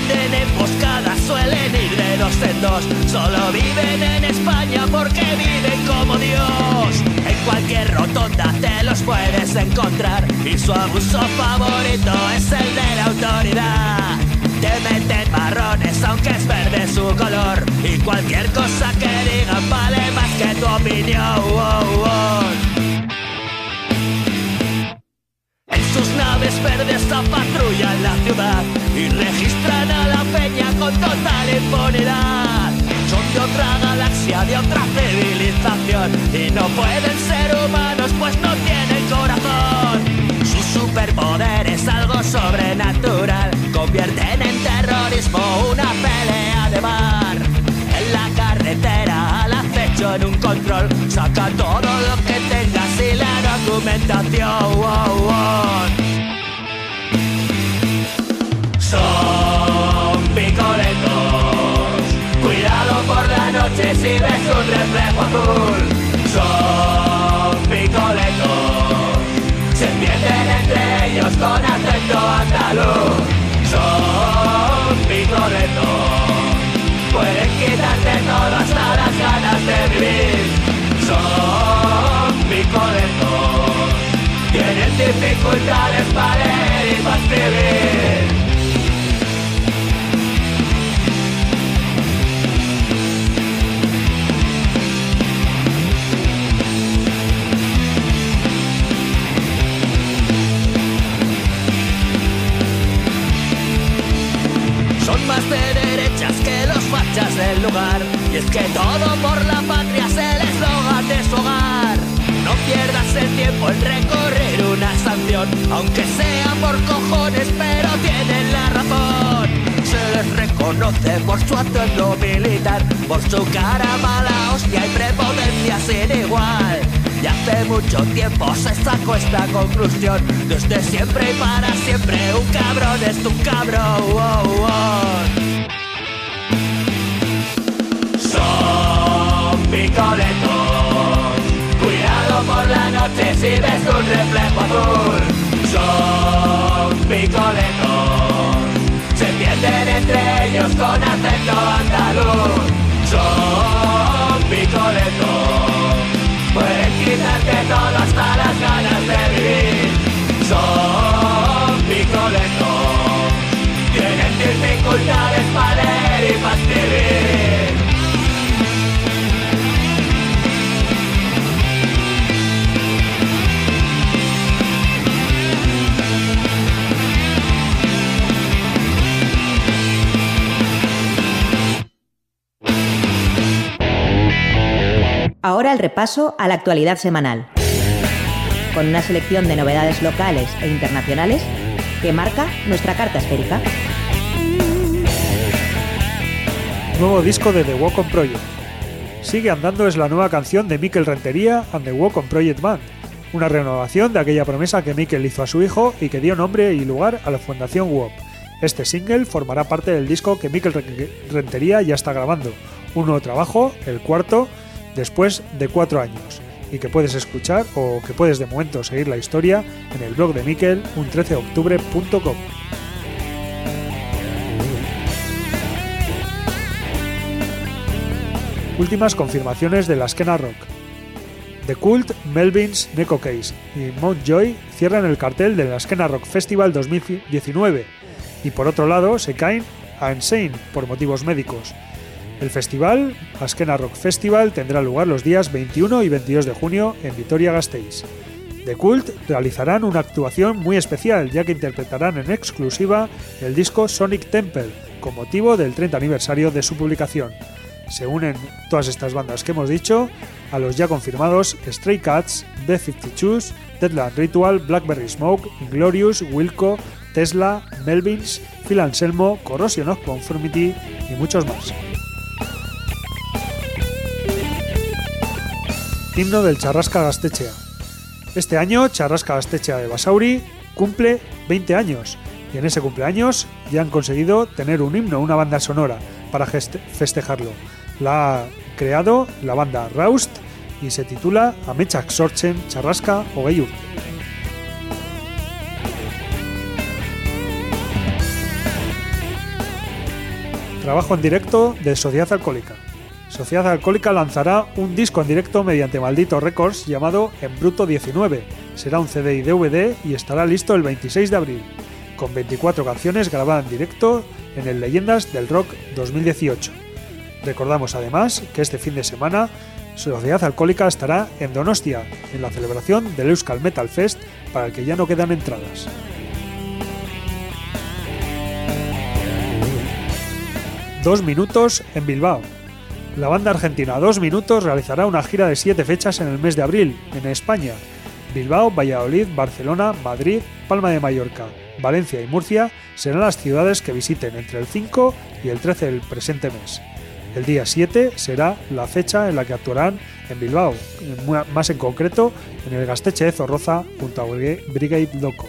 Tienden 0.08 0.34
emboscadas, 0.34 1.20
suelen 1.20 1.76
ir 1.76 1.96
de 1.96 2.18
dos 2.18 2.36
en. 2.36 2.84
Solo 3.12 3.52
viven 3.52 4.04
en 4.04 4.24
España 4.26 4.86
porque 4.92 5.22
viven 5.22 5.86
como 5.88 6.18
Dios 6.18 7.14
cualquier 7.46 7.94
rotonda 7.94 8.54
te 8.62 8.84
los 8.84 9.02
puedes 9.02 9.56
encontrar 9.56 10.26
y 10.46 10.58
su 10.58 10.74
abuso 10.74 11.20
favorito 11.38 12.14
es 12.36 12.52
el 12.52 12.76
de 12.76 12.96
la 12.96 13.06
autoridad. 13.06 14.18
Te 14.62 14.80
meten 14.90 15.32
marrones 15.32 16.04
aunque 16.04 16.30
es 16.30 16.48
verde 16.48 16.88
su 16.88 17.04
color 17.16 17.64
y 17.84 17.98
cualquier 18.00 18.52
cosa 18.52 18.92
que 19.00 19.10
digan 19.30 19.70
vale 19.70 20.12
más 20.12 20.30
que 20.32 20.56
tu 20.56 20.66
opinión. 20.66 21.44
Verdes 26.64 27.04
patrullan 27.04 28.04
la 28.04 28.16
ciudad 28.24 28.64
y 28.96 29.10
registran 29.10 29.92
a 29.92 30.08
la 30.08 30.24
peña 30.38 30.68
con 30.80 30.94
total 30.94 31.50
impunidad 31.58 32.74
de 33.34 33.40
otra 33.40 33.78
galaxia, 33.82 34.46
de 34.46 34.58
otra 34.58 34.82
civilización 34.96 36.12
y 36.34 36.50
no 36.52 36.68
pueden 36.70 37.18
ser 37.18 37.54
humanos 37.66 38.12
pues 38.20 38.40
no 38.42 38.54
tienen 38.54 39.06
corazón. 39.10 40.00
Su 40.46 40.62
superpoder 40.80 41.68
es 41.68 41.88
algo 41.88 42.22
sobrenatural, 42.22 43.50
convierten 43.74 44.40
en 44.42 44.64
terrorismo 44.64 45.40
una 45.72 45.92
pelea 46.04 46.70
de 46.70 46.82
mar. 46.82 47.38
En 47.98 48.14
la 48.14 48.30
carretera 48.36 49.44
al 49.44 49.54
acecho 49.54 50.16
en 50.16 50.26
un 50.26 50.36
control, 50.36 50.90
saca 51.10 51.50
todo 51.58 51.82
lo 51.82 52.16
que 52.28 52.40
tengas 52.50 53.02
y 53.02 53.16
la 53.16 53.42
documentación. 53.66 56.13
Ves 64.02 64.46
un 64.58 64.68
reflejo 64.68 65.22
azul 65.22 65.82
Son 66.34 67.58
picoletos 67.70 69.18
Se 69.74 69.86
entienden 69.86 70.48
entre 70.60 71.08
ellos 71.08 71.34
con 71.38 71.64
acento 71.64 72.20
andaluz 72.20 73.16
Son 73.70 74.96
picoletos 75.08 76.14
Pueden 77.12 77.50
quitarte 77.60 78.14
todo 78.26 78.56
hasta 78.56 78.96
las 78.96 79.18
ganas 79.20 79.62
de 79.66 79.80
vivir 79.94 80.46
Son 81.08 82.34
picoletos 82.50 83.74
Tienen 84.52 84.98
dificultades 84.98 86.06
para 86.14 86.36
leer 86.36 87.00
y 87.00 87.04
para 87.04 87.18
escribir 87.18 88.43
derechas 106.24 106.40
que 106.44 106.66
los 106.68 106.84
fachas 106.86 107.36
del 107.36 107.62
lugar. 107.64 108.02
Y 108.32 108.38
es 108.38 108.46
que 108.46 108.62
todo 108.74 109.16
por 109.22 109.44
la 109.46 109.62
patria 109.62 110.08
es 110.08 110.18
el 110.18 110.42
eslogan 110.50 111.08
de 111.08 111.24
su 111.24 111.36
hogar. 111.36 111.98
No 112.44 112.52
pierdas 112.66 113.16
el 113.16 113.30
tiempo 113.36 113.70
en 113.70 113.80
recorrer 113.82 114.66
una 114.66 114.98
sanción, 115.00 115.48
aunque 115.72 116.04
sea 116.04 116.54
por 116.62 116.78
cojones, 116.84 117.48
pero 117.58 117.90
tienen 118.02 118.52
la 118.52 118.70
razón. 118.70 119.50
Se 119.86 120.16
les 120.16 120.30
reconoce 120.36 121.20
por 121.26 121.40
su 121.48 121.56
atuendo 121.56 122.18
militar, 122.20 122.84
por 123.08 123.22
su 123.30 123.46
cara 123.52 123.98
mala 124.02 124.52
hostia 124.54 124.86
y 124.86 124.90
prepotencia 124.90 125.80
sin 125.80 126.12
igual. 126.20 126.82
Y 127.22 127.28
hace 127.28 127.64
mucho 127.66 128.04
tiempo 128.14 128.54
se 128.56 128.74
sacó 128.76 129.16
esta 129.16 129.46
conclusión. 129.48 130.22
Desde 130.50 130.82
siempre 130.82 131.32
y 131.32 131.36
para 131.40 131.74
siempre 131.74 132.34
un 132.34 132.46
cabrón 132.52 133.02
es 133.04 133.26
un 133.26 133.38
cabrón. 133.40 135.43
Son 139.96 140.16
picoletos. 140.16 141.34
Cuidado 141.82 142.44
por 142.44 142.68
la 142.68 142.90
noche 142.90 143.36
si 143.36 143.62
ves 143.62 143.82
un 143.88 144.06
reflejo 144.06 144.60
azul. 144.62 145.22
Son 145.72 146.98
picoletos. 147.08 148.56
Se 149.16 149.30
entienden 149.30 149.88
entre 149.88 150.48
ellos 150.48 150.72
con 150.76 151.04
acento 151.04 151.60
andaluz. 151.80 152.62
Son 153.10 154.44
picoletos 154.50 155.64
Pueden 156.54 156.92
quitarte 157.04 157.56
todo 157.68 157.98
hasta 157.98 158.38
las 158.38 158.60
ganas 158.60 159.02
de 159.08 159.36
vivir. 159.36 159.92
Son 160.48 161.82
picoletos, 161.88 163.34
tienen 163.92 164.34
dificultades 164.38 165.46
para 165.54 165.76
leer 165.76 166.36
y 166.36 166.44
para. 166.44 167.53
El 185.44 185.78
repaso 185.78 186.36
a 186.40 186.48
la 186.48 186.54
actualidad 186.54 186.98
semanal, 186.98 187.48
con 188.74 188.88
una 188.88 189.02
selección 189.02 189.46
de 189.48 189.58
novedades 189.58 190.02
locales 190.02 190.50
e 190.62 190.70
internacionales 190.70 191.44
que 192.02 192.14
marca 192.14 192.48
nuestra 192.68 192.96
carta 192.96 193.18
esférica. 193.18 193.60
Nuevo 196.98 197.22
disco 197.22 197.52
de 197.52 197.66
The 197.66 197.74
Walk 197.76 197.98
on 197.98 198.10
Project. 198.10 198.40
Sigue 199.22 199.50
andando 199.50 199.86
es 199.86 199.98
la 199.98 200.08
nueva 200.08 200.30
canción 200.30 200.70
de 200.70 200.78
Mikel 200.78 201.06
Rentería 201.06 201.66
and 201.74 201.84
The 201.84 201.92
Walk 201.92 202.16
on 202.16 202.28
Project 202.28 202.62
Band, 202.62 202.82
una 203.34 203.50
renovación 203.50 204.14
de 204.14 204.20
aquella 204.20 204.46
promesa 204.46 204.82
que 204.82 204.94
Mikel 204.94 205.26
hizo 205.26 205.44
a 205.44 205.48
su 205.48 205.62
hijo 205.62 205.94
y 206.00 206.08
que 206.08 206.22
dio 206.22 206.38
nombre 206.38 206.74
y 206.74 206.86
lugar 206.86 207.20
a 207.26 207.32
la 207.32 207.40
Fundación 207.40 207.92
WOP. 207.92 208.12
Este 208.62 208.86
single 208.86 209.26
formará 209.26 209.66
parte 209.66 209.92
del 209.92 210.08
disco 210.08 210.40
que 210.40 210.50
Mikel 210.50 210.74
Rentería 211.30 211.82
ya 211.82 211.96
está 211.96 212.14
grabando, 212.14 212.54
un 212.96 213.08
nuevo 213.08 213.20
trabajo, 213.20 213.74
el 213.86 214.00
cuarto, 214.00 214.48
después 214.96 215.44
de 215.58 215.68
cuatro 215.68 216.02
años, 216.02 216.42
y 216.72 216.80
que 216.80 216.90
puedes 216.90 217.14
escuchar 217.14 217.66
o 217.76 218.02
que 218.06 218.14
puedes 218.14 218.40
de 218.40 218.46
momento 218.46 218.84
seguir 218.84 219.08
la 219.08 219.18
historia 219.18 219.64
en 219.96 220.02
el 220.02 220.14
blog 220.14 220.34
de 220.34 220.44
Mikel, 220.44 220.82
un 220.96 221.08
13 221.08 221.36
de 221.36 221.40
octubre.com. 221.40 222.36
Últimas 228.80 229.14
confirmaciones 229.14 229.88
de 229.88 229.96
la 229.96 230.06
esquena 230.06 230.36
rock. 230.36 230.56
The 231.68 231.76
Cult, 231.76 232.12
Melvins, 232.34 232.90
Neko 232.98 233.20
Case 233.20 233.54
y 233.76 233.92
Mountjoy 234.02 234.56
cierran 234.76 235.06
el 235.06 235.18
cartel 235.18 235.56
de 235.56 235.66
la 235.66 235.78
Esquena 235.78 236.08
Rock 236.08 236.26
Festival 236.26 236.74
2019 236.74 237.86
y 238.44 238.52
por 238.52 238.68
otro 238.68 238.88
lado 238.88 239.18
se 239.20 239.34
caen 239.34 239.64
a 240.02 240.12
Insane 240.12 240.52
por 240.74 240.88
motivos 240.88 241.24
médicos. 241.24 241.74
El 242.44 242.50
festival, 242.50 243.16
Askena 243.40 243.78
Rock 243.78 243.96
Festival, 243.96 244.52
tendrá 244.52 244.82
lugar 244.82 245.08
los 245.08 245.24
días 245.24 245.54
21 245.54 246.04
y 246.04 246.10
22 246.10 246.46
de 246.46 246.52
junio 246.52 246.94
en 247.02 247.16
Vitoria-Gasteiz. 247.16 248.04
The 248.66 248.76
Cult 248.76 249.12
realizarán 249.30 249.86
una 249.86 250.02
actuación 250.02 250.58
muy 250.58 250.76
especial 250.76 251.32
ya 251.32 251.46
que 251.46 251.54
interpretarán 251.54 252.18
en 252.18 252.30
exclusiva 252.32 253.08
el 253.40 253.56
disco 253.56 253.88
Sonic 253.88 254.30
Temple 254.30 254.66
con 255.00 255.16
motivo 255.16 255.56
del 255.56 255.74
30 255.74 255.96
aniversario 255.96 256.52
de 256.52 256.64
su 256.64 256.76
publicación. 256.76 257.32
Se 257.90 258.08
unen 258.08 258.36
todas 258.70 258.90
estas 258.90 259.14
bandas 259.14 259.46
que 259.46 259.54
hemos 259.54 259.70
dicho 259.70 260.10
a 260.52 260.60
los 260.60 260.76
ya 260.76 260.90
confirmados 260.90 261.56
Stray 261.66 262.00
Cats, 262.00 262.46
B-52s, 262.68 263.54
Deadland 263.80 264.18
Ritual, 264.18 264.60
Blackberry 264.60 265.08
Smoke, 265.08 265.48
Inglorious, 265.62 266.22
Wilco, 266.22 266.78
Tesla, 267.14 267.64
Melvins, 267.86 268.42
Phil 268.68 268.82
Anselmo, 268.82 269.40
Corrosion 269.46 269.88
of 269.88 270.00
Conformity 270.04 270.76
y 271.10 271.14
muchos 271.18 271.46
más. 271.46 271.74
Himno 276.16 276.44
del 276.44 276.60
Charrasca 276.60 277.02
Gastechea. 277.02 277.52
Este 278.36 278.60
año, 278.60 278.88
Charrasca 278.88 279.34
Gastechea 279.34 279.78
de 279.78 279.88
Basauri 279.88 280.44
cumple 280.76 281.20
20 281.50 281.74
años 281.74 282.20
y 282.54 282.60
en 282.60 282.66
ese 282.68 282.82
cumpleaños 282.82 283.48
ya 283.72 283.82
han 283.82 283.90
conseguido 283.90 284.46
tener 284.46 284.84
un 284.84 284.96
himno, 284.96 285.20
una 285.20 285.34
banda 285.34 285.60
sonora 285.60 285.98
para 286.32 286.46
festejarlo. 286.46 287.50
La 288.00 288.42
ha 288.42 288.46
creado 288.78 289.28
la 289.42 289.56
banda 289.56 289.90
Raust 289.90 290.30
y 290.84 290.92
se 290.92 291.04
titula 291.04 291.56
Amechak 291.66 292.12
Sorchen 292.12 292.62
Charrasca 292.68 293.24
o 293.36 293.50
Trabajo 300.84 301.16
en 301.16 301.22
directo 301.24 301.76
de 301.84 301.96
Sociedad 301.96 302.32
Alcohólica. 302.32 302.83
Sociedad 303.34 303.68
Alcohólica 303.68 304.14
lanzará 304.14 304.68
un 304.76 304.96
disco 304.96 305.22
en 305.22 305.28
directo 305.28 305.64
mediante 305.64 306.00
Maldito 306.00 306.40
Records 306.40 306.86
llamado 306.86 307.32
En 307.42 307.58
Bruto 307.60 307.88
19. 307.88 308.44
Será 308.76 309.00
un 309.00 309.08
CD 309.08 309.38
y 309.38 309.42
DVD 309.42 309.96
y 310.04 310.14
estará 310.14 310.46
listo 310.46 310.76
el 310.76 310.84
26 310.84 311.32
de 311.32 311.36
abril, 311.36 311.64
con 312.16 312.32
24 312.32 312.86
canciones 312.86 313.32
grabadas 313.32 313.66
en 313.66 313.72
directo 313.72 314.24
en 314.56 314.68
el 314.68 314.80
Leyendas 314.80 315.34
del 315.34 315.48
Rock 315.48 315.66
2018. 315.96 316.72
Recordamos 317.44 317.96
además 317.96 318.44
que 318.54 318.62
este 318.62 318.78
fin 318.78 318.94
de 318.94 319.04
semana 319.04 319.50
Sociedad 319.96 320.44
Alcohólica 320.44 320.88
estará 320.88 321.28
en 321.40 321.54
Donostia, 321.54 322.04
en 322.36 322.42
la 322.44 322.52
celebración 322.52 323.16
del 323.16 323.32
Euskal 323.32 323.62
Metal 323.62 323.90
Fest, 323.90 324.22
para 324.54 324.68
el 324.68 324.74
que 324.74 324.86
ya 324.86 324.96
no 324.96 325.08
quedan 325.08 325.32
entradas. 325.32 325.88
Dos 331.04 331.24
minutos 331.24 331.84
en 331.96 332.06
Bilbao. 332.06 332.63
La 333.18 333.28
banda 333.28 333.52
argentina 333.52 334.00
Dos 334.00 334.20
Minutos 334.20 334.64
realizará 334.64 335.06
una 335.06 335.22
gira 335.22 335.48
de 335.48 335.56
siete 335.56 335.86
fechas 335.86 336.20
en 336.20 336.30
el 336.30 336.40
mes 336.40 336.56
de 336.56 336.64
abril, 336.64 337.00
en 337.14 337.28
España. 337.28 337.74
Bilbao, 338.34 338.72
Valladolid, 338.72 339.28
Barcelona, 339.36 339.94
Madrid, 340.04 340.40
Palma 340.68 340.90
de 340.90 341.00
Mallorca, 341.00 341.46
Valencia 341.80 342.20
y 342.22 342.28
Murcia 342.28 342.72
serán 342.96 343.22
las 343.22 343.38
ciudades 343.38 343.84
que 343.84 343.92
visiten 343.92 344.36
entre 344.36 344.58
el 344.58 344.66
5 344.66 345.14
y 345.44 345.50
el 345.50 345.60
13 345.60 345.86
del 345.86 346.02
presente 346.02 346.50
mes. 346.50 346.82
El 347.36 347.46
día 347.46 347.68
7 347.68 348.14
será 348.16 348.56
la 348.72 348.88
fecha 348.88 349.30
en 349.30 349.36
la 349.36 349.46
que 349.46 349.54
actuarán 349.54 350.00
en 350.30 350.40
Bilbao, 350.40 350.74
más 351.54 351.70
en 351.70 351.78
concreto 351.78 352.34
en 352.68 352.76
el 352.76 352.88
Gasteche 352.88 353.26
de 353.26 353.32
Zorroza 353.32 353.84
junto 354.00 354.24
a 354.24 354.26
Brigade 354.26 355.10
Loco. 355.22 355.48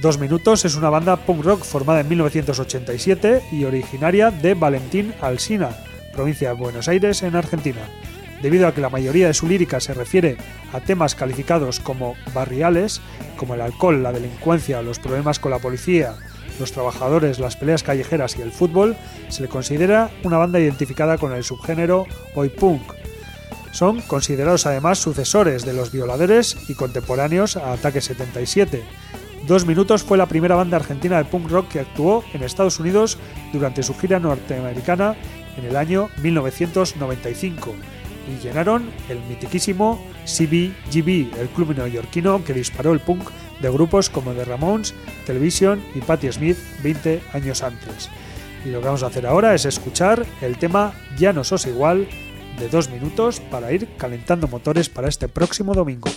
Dos 0.00 0.18
Minutos 0.18 0.64
es 0.64 0.76
una 0.76 0.88
banda 0.88 1.16
punk 1.16 1.44
rock 1.44 1.64
formada 1.64 2.00
en 2.00 2.08
1987 2.08 3.42
y 3.52 3.64
originaria 3.64 4.30
de 4.30 4.54
Valentín 4.54 5.12
Alsina, 5.20 5.76
provincia 6.12 6.48
de 6.48 6.54
Buenos 6.54 6.88
Aires, 6.88 7.22
en 7.22 7.36
Argentina. 7.36 7.80
Debido 8.42 8.66
a 8.66 8.74
que 8.74 8.80
la 8.80 8.88
mayoría 8.88 9.26
de 9.26 9.34
su 9.34 9.46
lírica 9.46 9.80
se 9.80 9.92
refiere 9.92 10.36
a 10.72 10.80
temas 10.80 11.14
calificados 11.14 11.78
como 11.80 12.14
barriales, 12.32 13.00
como 13.36 13.54
el 13.54 13.60
alcohol, 13.60 14.02
la 14.02 14.12
delincuencia, 14.12 14.82
los 14.82 14.98
problemas 14.98 15.38
con 15.38 15.50
la 15.50 15.58
policía, 15.58 16.14
los 16.58 16.72
trabajadores, 16.72 17.38
las 17.38 17.56
peleas 17.56 17.82
callejeras 17.82 18.36
y 18.36 18.42
el 18.42 18.52
fútbol, 18.52 18.96
se 19.28 19.42
le 19.42 19.48
considera 19.48 20.10
una 20.24 20.38
banda 20.38 20.58
identificada 20.58 21.18
con 21.18 21.32
el 21.32 21.44
subgénero 21.44 22.06
oi 22.34 22.48
punk. 22.48 22.82
Son 23.72 24.00
considerados 24.02 24.66
además 24.66 24.98
sucesores 24.98 25.64
de 25.64 25.74
los 25.74 25.92
violadores 25.92 26.56
y 26.68 26.74
contemporáneos 26.74 27.56
a 27.56 27.72
Ataque 27.72 28.00
77. 28.00 28.82
Dos 29.46 29.64
Minutos 29.64 30.02
fue 30.02 30.18
la 30.18 30.26
primera 30.26 30.54
banda 30.54 30.76
argentina 30.76 31.18
de 31.18 31.24
punk 31.24 31.50
rock 31.50 31.68
que 31.68 31.80
actuó 31.80 32.24
en 32.34 32.42
Estados 32.42 32.78
Unidos 32.78 33.16
durante 33.52 33.82
su 33.82 33.96
gira 33.96 34.18
norteamericana 34.18 35.16
en 35.60 35.66
el 35.66 35.76
año 35.76 36.08
1995 36.22 37.74
y 38.28 38.42
llenaron 38.42 38.90
el 39.08 39.20
mitiquísimo 39.28 40.04
CBGB, 40.24 41.38
el 41.38 41.48
club 41.54 41.74
neoyorquino 41.76 42.44
que 42.44 42.52
disparó 42.52 42.92
el 42.92 43.00
punk 43.00 43.28
de 43.60 43.70
grupos 43.70 44.10
como 44.10 44.32
The 44.32 44.44
Ramones, 44.44 44.94
Television 45.26 45.82
y 45.94 46.00
Patti 46.00 46.30
Smith 46.32 46.56
20 46.82 47.22
años 47.32 47.62
antes. 47.62 48.08
Y 48.64 48.70
lo 48.70 48.80
que 48.80 48.86
vamos 48.86 49.02
a 49.02 49.06
hacer 49.06 49.26
ahora 49.26 49.54
es 49.54 49.64
escuchar 49.64 50.24
el 50.42 50.58
tema 50.58 50.92
Ya 51.18 51.32
no 51.32 51.44
sos 51.44 51.66
igual 51.66 52.06
de 52.58 52.68
dos 52.68 52.90
minutos 52.90 53.40
para 53.40 53.72
ir 53.72 53.88
calentando 53.96 54.48
motores 54.48 54.88
para 54.88 55.08
este 55.08 55.28
próximo 55.28 55.74
domingo. 55.74 56.10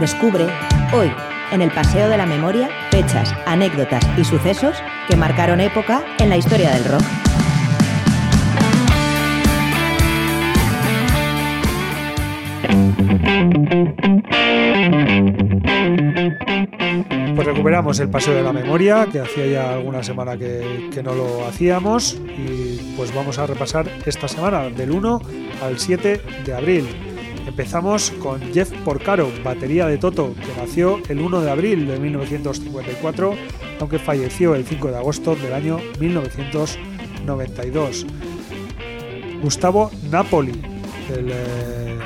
Descubre, 0.00 0.48
hoy, 0.92 1.12
en 1.52 1.62
el 1.62 1.70
Paseo 1.70 2.08
de 2.08 2.16
la 2.16 2.26
Memoria, 2.26 2.68
fechas, 2.90 3.32
anécdotas 3.46 4.04
y 4.18 4.24
sucesos 4.24 4.76
que 5.08 5.16
marcaron 5.16 5.60
época 5.60 6.02
en 6.18 6.28
la 6.28 6.36
historia 6.36 6.72
del 6.72 6.84
rock. 6.84 7.02
Pues 17.36 17.46
recuperamos 17.46 18.00
el 18.00 18.08
paseo 18.08 18.34
de 18.34 18.42
la 18.42 18.52
memoria, 18.52 19.06
que 19.10 19.20
hacía 19.20 19.46
ya 19.46 19.72
alguna 19.74 20.02
semana 20.02 20.36
que, 20.36 21.00
no 21.04 21.14
lo 21.14 21.46
hacíamos, 21.46 22.14
y 22.14 22.94
pues 22.96 23.14
vamos 23.14 23.38
a 23.38 23.46
repasar 23.46 23.88
esta 24.04 24.26
semana, 24.26 24.68
del 24.68 24.90
1 24.90 25.20
al 25.62 25.78
7 25.78 26.20
de 26.44 26.54
abril. 26.54 27.11
Empezamos 27.52 28.10
con 28.12 28.40
Jeff 28.54 28.72
Porcaro, 28.82 29.30
batería 29.44 29.86
de 29.86 29.98
Toto, 29.98 30.34
que 30.34 30.58
nació 30.58 31.02
el 31.10 31.20
1 31.20 31.42
de 31.42 31.50
abril 31.50 31.86
de 31.86 32.00
1954, 32.00 33.34
aunque 33.78 33.98
falleció 33.98 34.54
el 34.54 34.64
5 34.64 34.88
de 34.88 34.96
agosto 34.96 35.36
del 35.36 35.52
año 35.52 35.78
1992. 36.00 38.06
Gustavo 39.42 39.90
Napoli, 40.10 40.62
el 41.14 41.28
eh, 41.30 41.98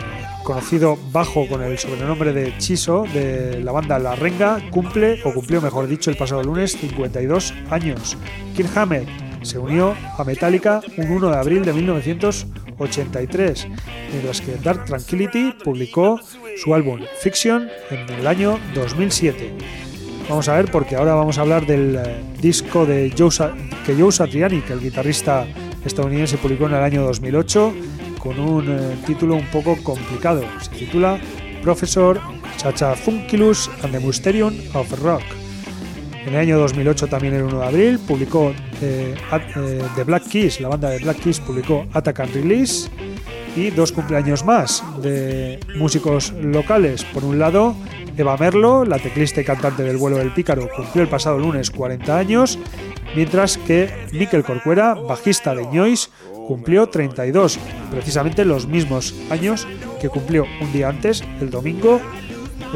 conocido 0.42 0.98
bajo 1.12 1.46
con 1.46 1.62
el 1.62 1.78
sobrenombre 1.78 2.32
de 2.32 2.58
Chiso 2.58 3.04
de 3.14 3.62
la 3.62 3.70
banda 3.70 4.00
La 4.00 4.16
Renga, 4.16 4.60
cumple, 4.72 5.22
o 5.22 5.32
cumplió 5.32 5.62
mejor 5.62 5.86
dicho, 5.86 6.10
el 6.10 6.16
pasado 6.16 6.42
lunes 6.42 6.76
52 6.76 7.54
años. 7.70 8.16
Kirk 8.56 8.76
Hammett 8.76 9.08
se 9.42 9.60
unió 9.60 9.94
a 10.18 10.24
Metallica 10.24 10.80
un 10.96 11.08
1 11.08 11.30
de 11.30 11.36
abril 11.36 11.64
de 11.64 11.72
1983, 12.78 13.68
mientras 14.12 14.40
que 14.40 14.56
Dark 14.56 14.84
Tranquility 14.84 15.52
publicó 15.64 16.20
su 16.62 16.74
álbum 16.74 17.00
Fiction 17.20 17.68
en 17.90 18.08
el 18.10 18.26
año 18.26 18.58
2007. 18.74 19.52
Vamos 20.28 20.48
a 20.48 20.56
ver 20.56 20.70
porque 20.70 20.96
ahora 20.96 21.14
vamos 21.14 21.38
a 21.38 21.42
hablar 21.42 21.66
del 21.66 21.96
eh, 21.96 22.20
disco 22.40 22.84
de 22.84 23.12
Joe 23.16 23.30
que 23.84 23.94
Joe 23.94 24.10
Satriani, 24.10 24.60
que 24.60 24.72
el 24.72 24.80
guitarrista 24.80 25.46
estadounidense 25.84 26.36
publicó 26.36 26.66
en 26.66 26.74
el 26.74 26.82
año 26.82 27.02
2008 27.02 27.74
con 28.18 28.40
un 28.40 28.68
eh, 28.68 28.96
título 29.06 29.36
un 29.36 29.46
poco 29.46 29.76
complicado. 29.84 30.42
Se 30.60 30.70
titula 30.70 31.20
Professor 31.62 32.20
Chachafunkilus 32.56 33.70
and 33.82 33.92
the 33.92 34.00
Mysterium 34.00 34.54
of 34.74 34.90
Rock. 35.00 35.22
En 36.26 36.34
el 36.34 36.40
año 36.40 36.58
2008, 36.58 37.06
también 37.06 37.34
el 37.34 37.44
1 37.44 37.60
de 37.60 37.64
abril, 37.64 37.98
publicó 38.00 38.52
eh, 38.82 39.14
eh, 39.32 39.82
The 39.94 40.02
Black 40.02 40.24
Keys, 40.28 40.60
la 40.60 40.68
banda 40.68 40.90
de 40.90 40.98
Black 40.98 41.20
Keys 41.20 41.38
publicó 41.38 41.86
Attack 41.92 42.18
and 42.18 42.34
Release 42.34 42.90
y 43.54 43.70
dos 43.70 43.92
cumpleaños 43.92 44.44
más 44.44 44.82
de 45.00 45.60
músicos 45.76 46.32
locales. 46.32 47.04
Por 47.04 47.24
un 47.24 47.38
lado, 47.38 47.76
Eva 48.16 48.36
Merlo, 48.38 48.84
la 48.84 48.98
teclista 48.98 49.40
y 49.40 49.44
cantante 49.44 49.84
del 49.84 49.98
vuelo 49.98 50.18
del 50.18 50.32
pícaro, 50.32 50.68
cumplió 50.74 51.04
el 51.04 51.08
pasado 51.08 51.38
lunes 51.38 51.70
40 51.70 52.18
años, 52.18 52.58
mientras 53.14 53.56
que 53.56 53.88
Mikel 54.12 54.42
Corcuera, 54.42 54.94
bajista 54.94 55.54
de 55.54 55.64
Ñois, 55.68 56.10
cumplió 56.48 56.88
32, 56.88 57.58
precisamente 57.92 58.44
los 58.44 58.66
mismos 58.66 59.14
años 59.30 59.66
que 60.00 60.08
cumplió 60.08 60.44
un 60.60 60.72
día 60.72 60.88
antes, 60.88 61.22
el 61.40 61.50
domingo, 61.50 62.00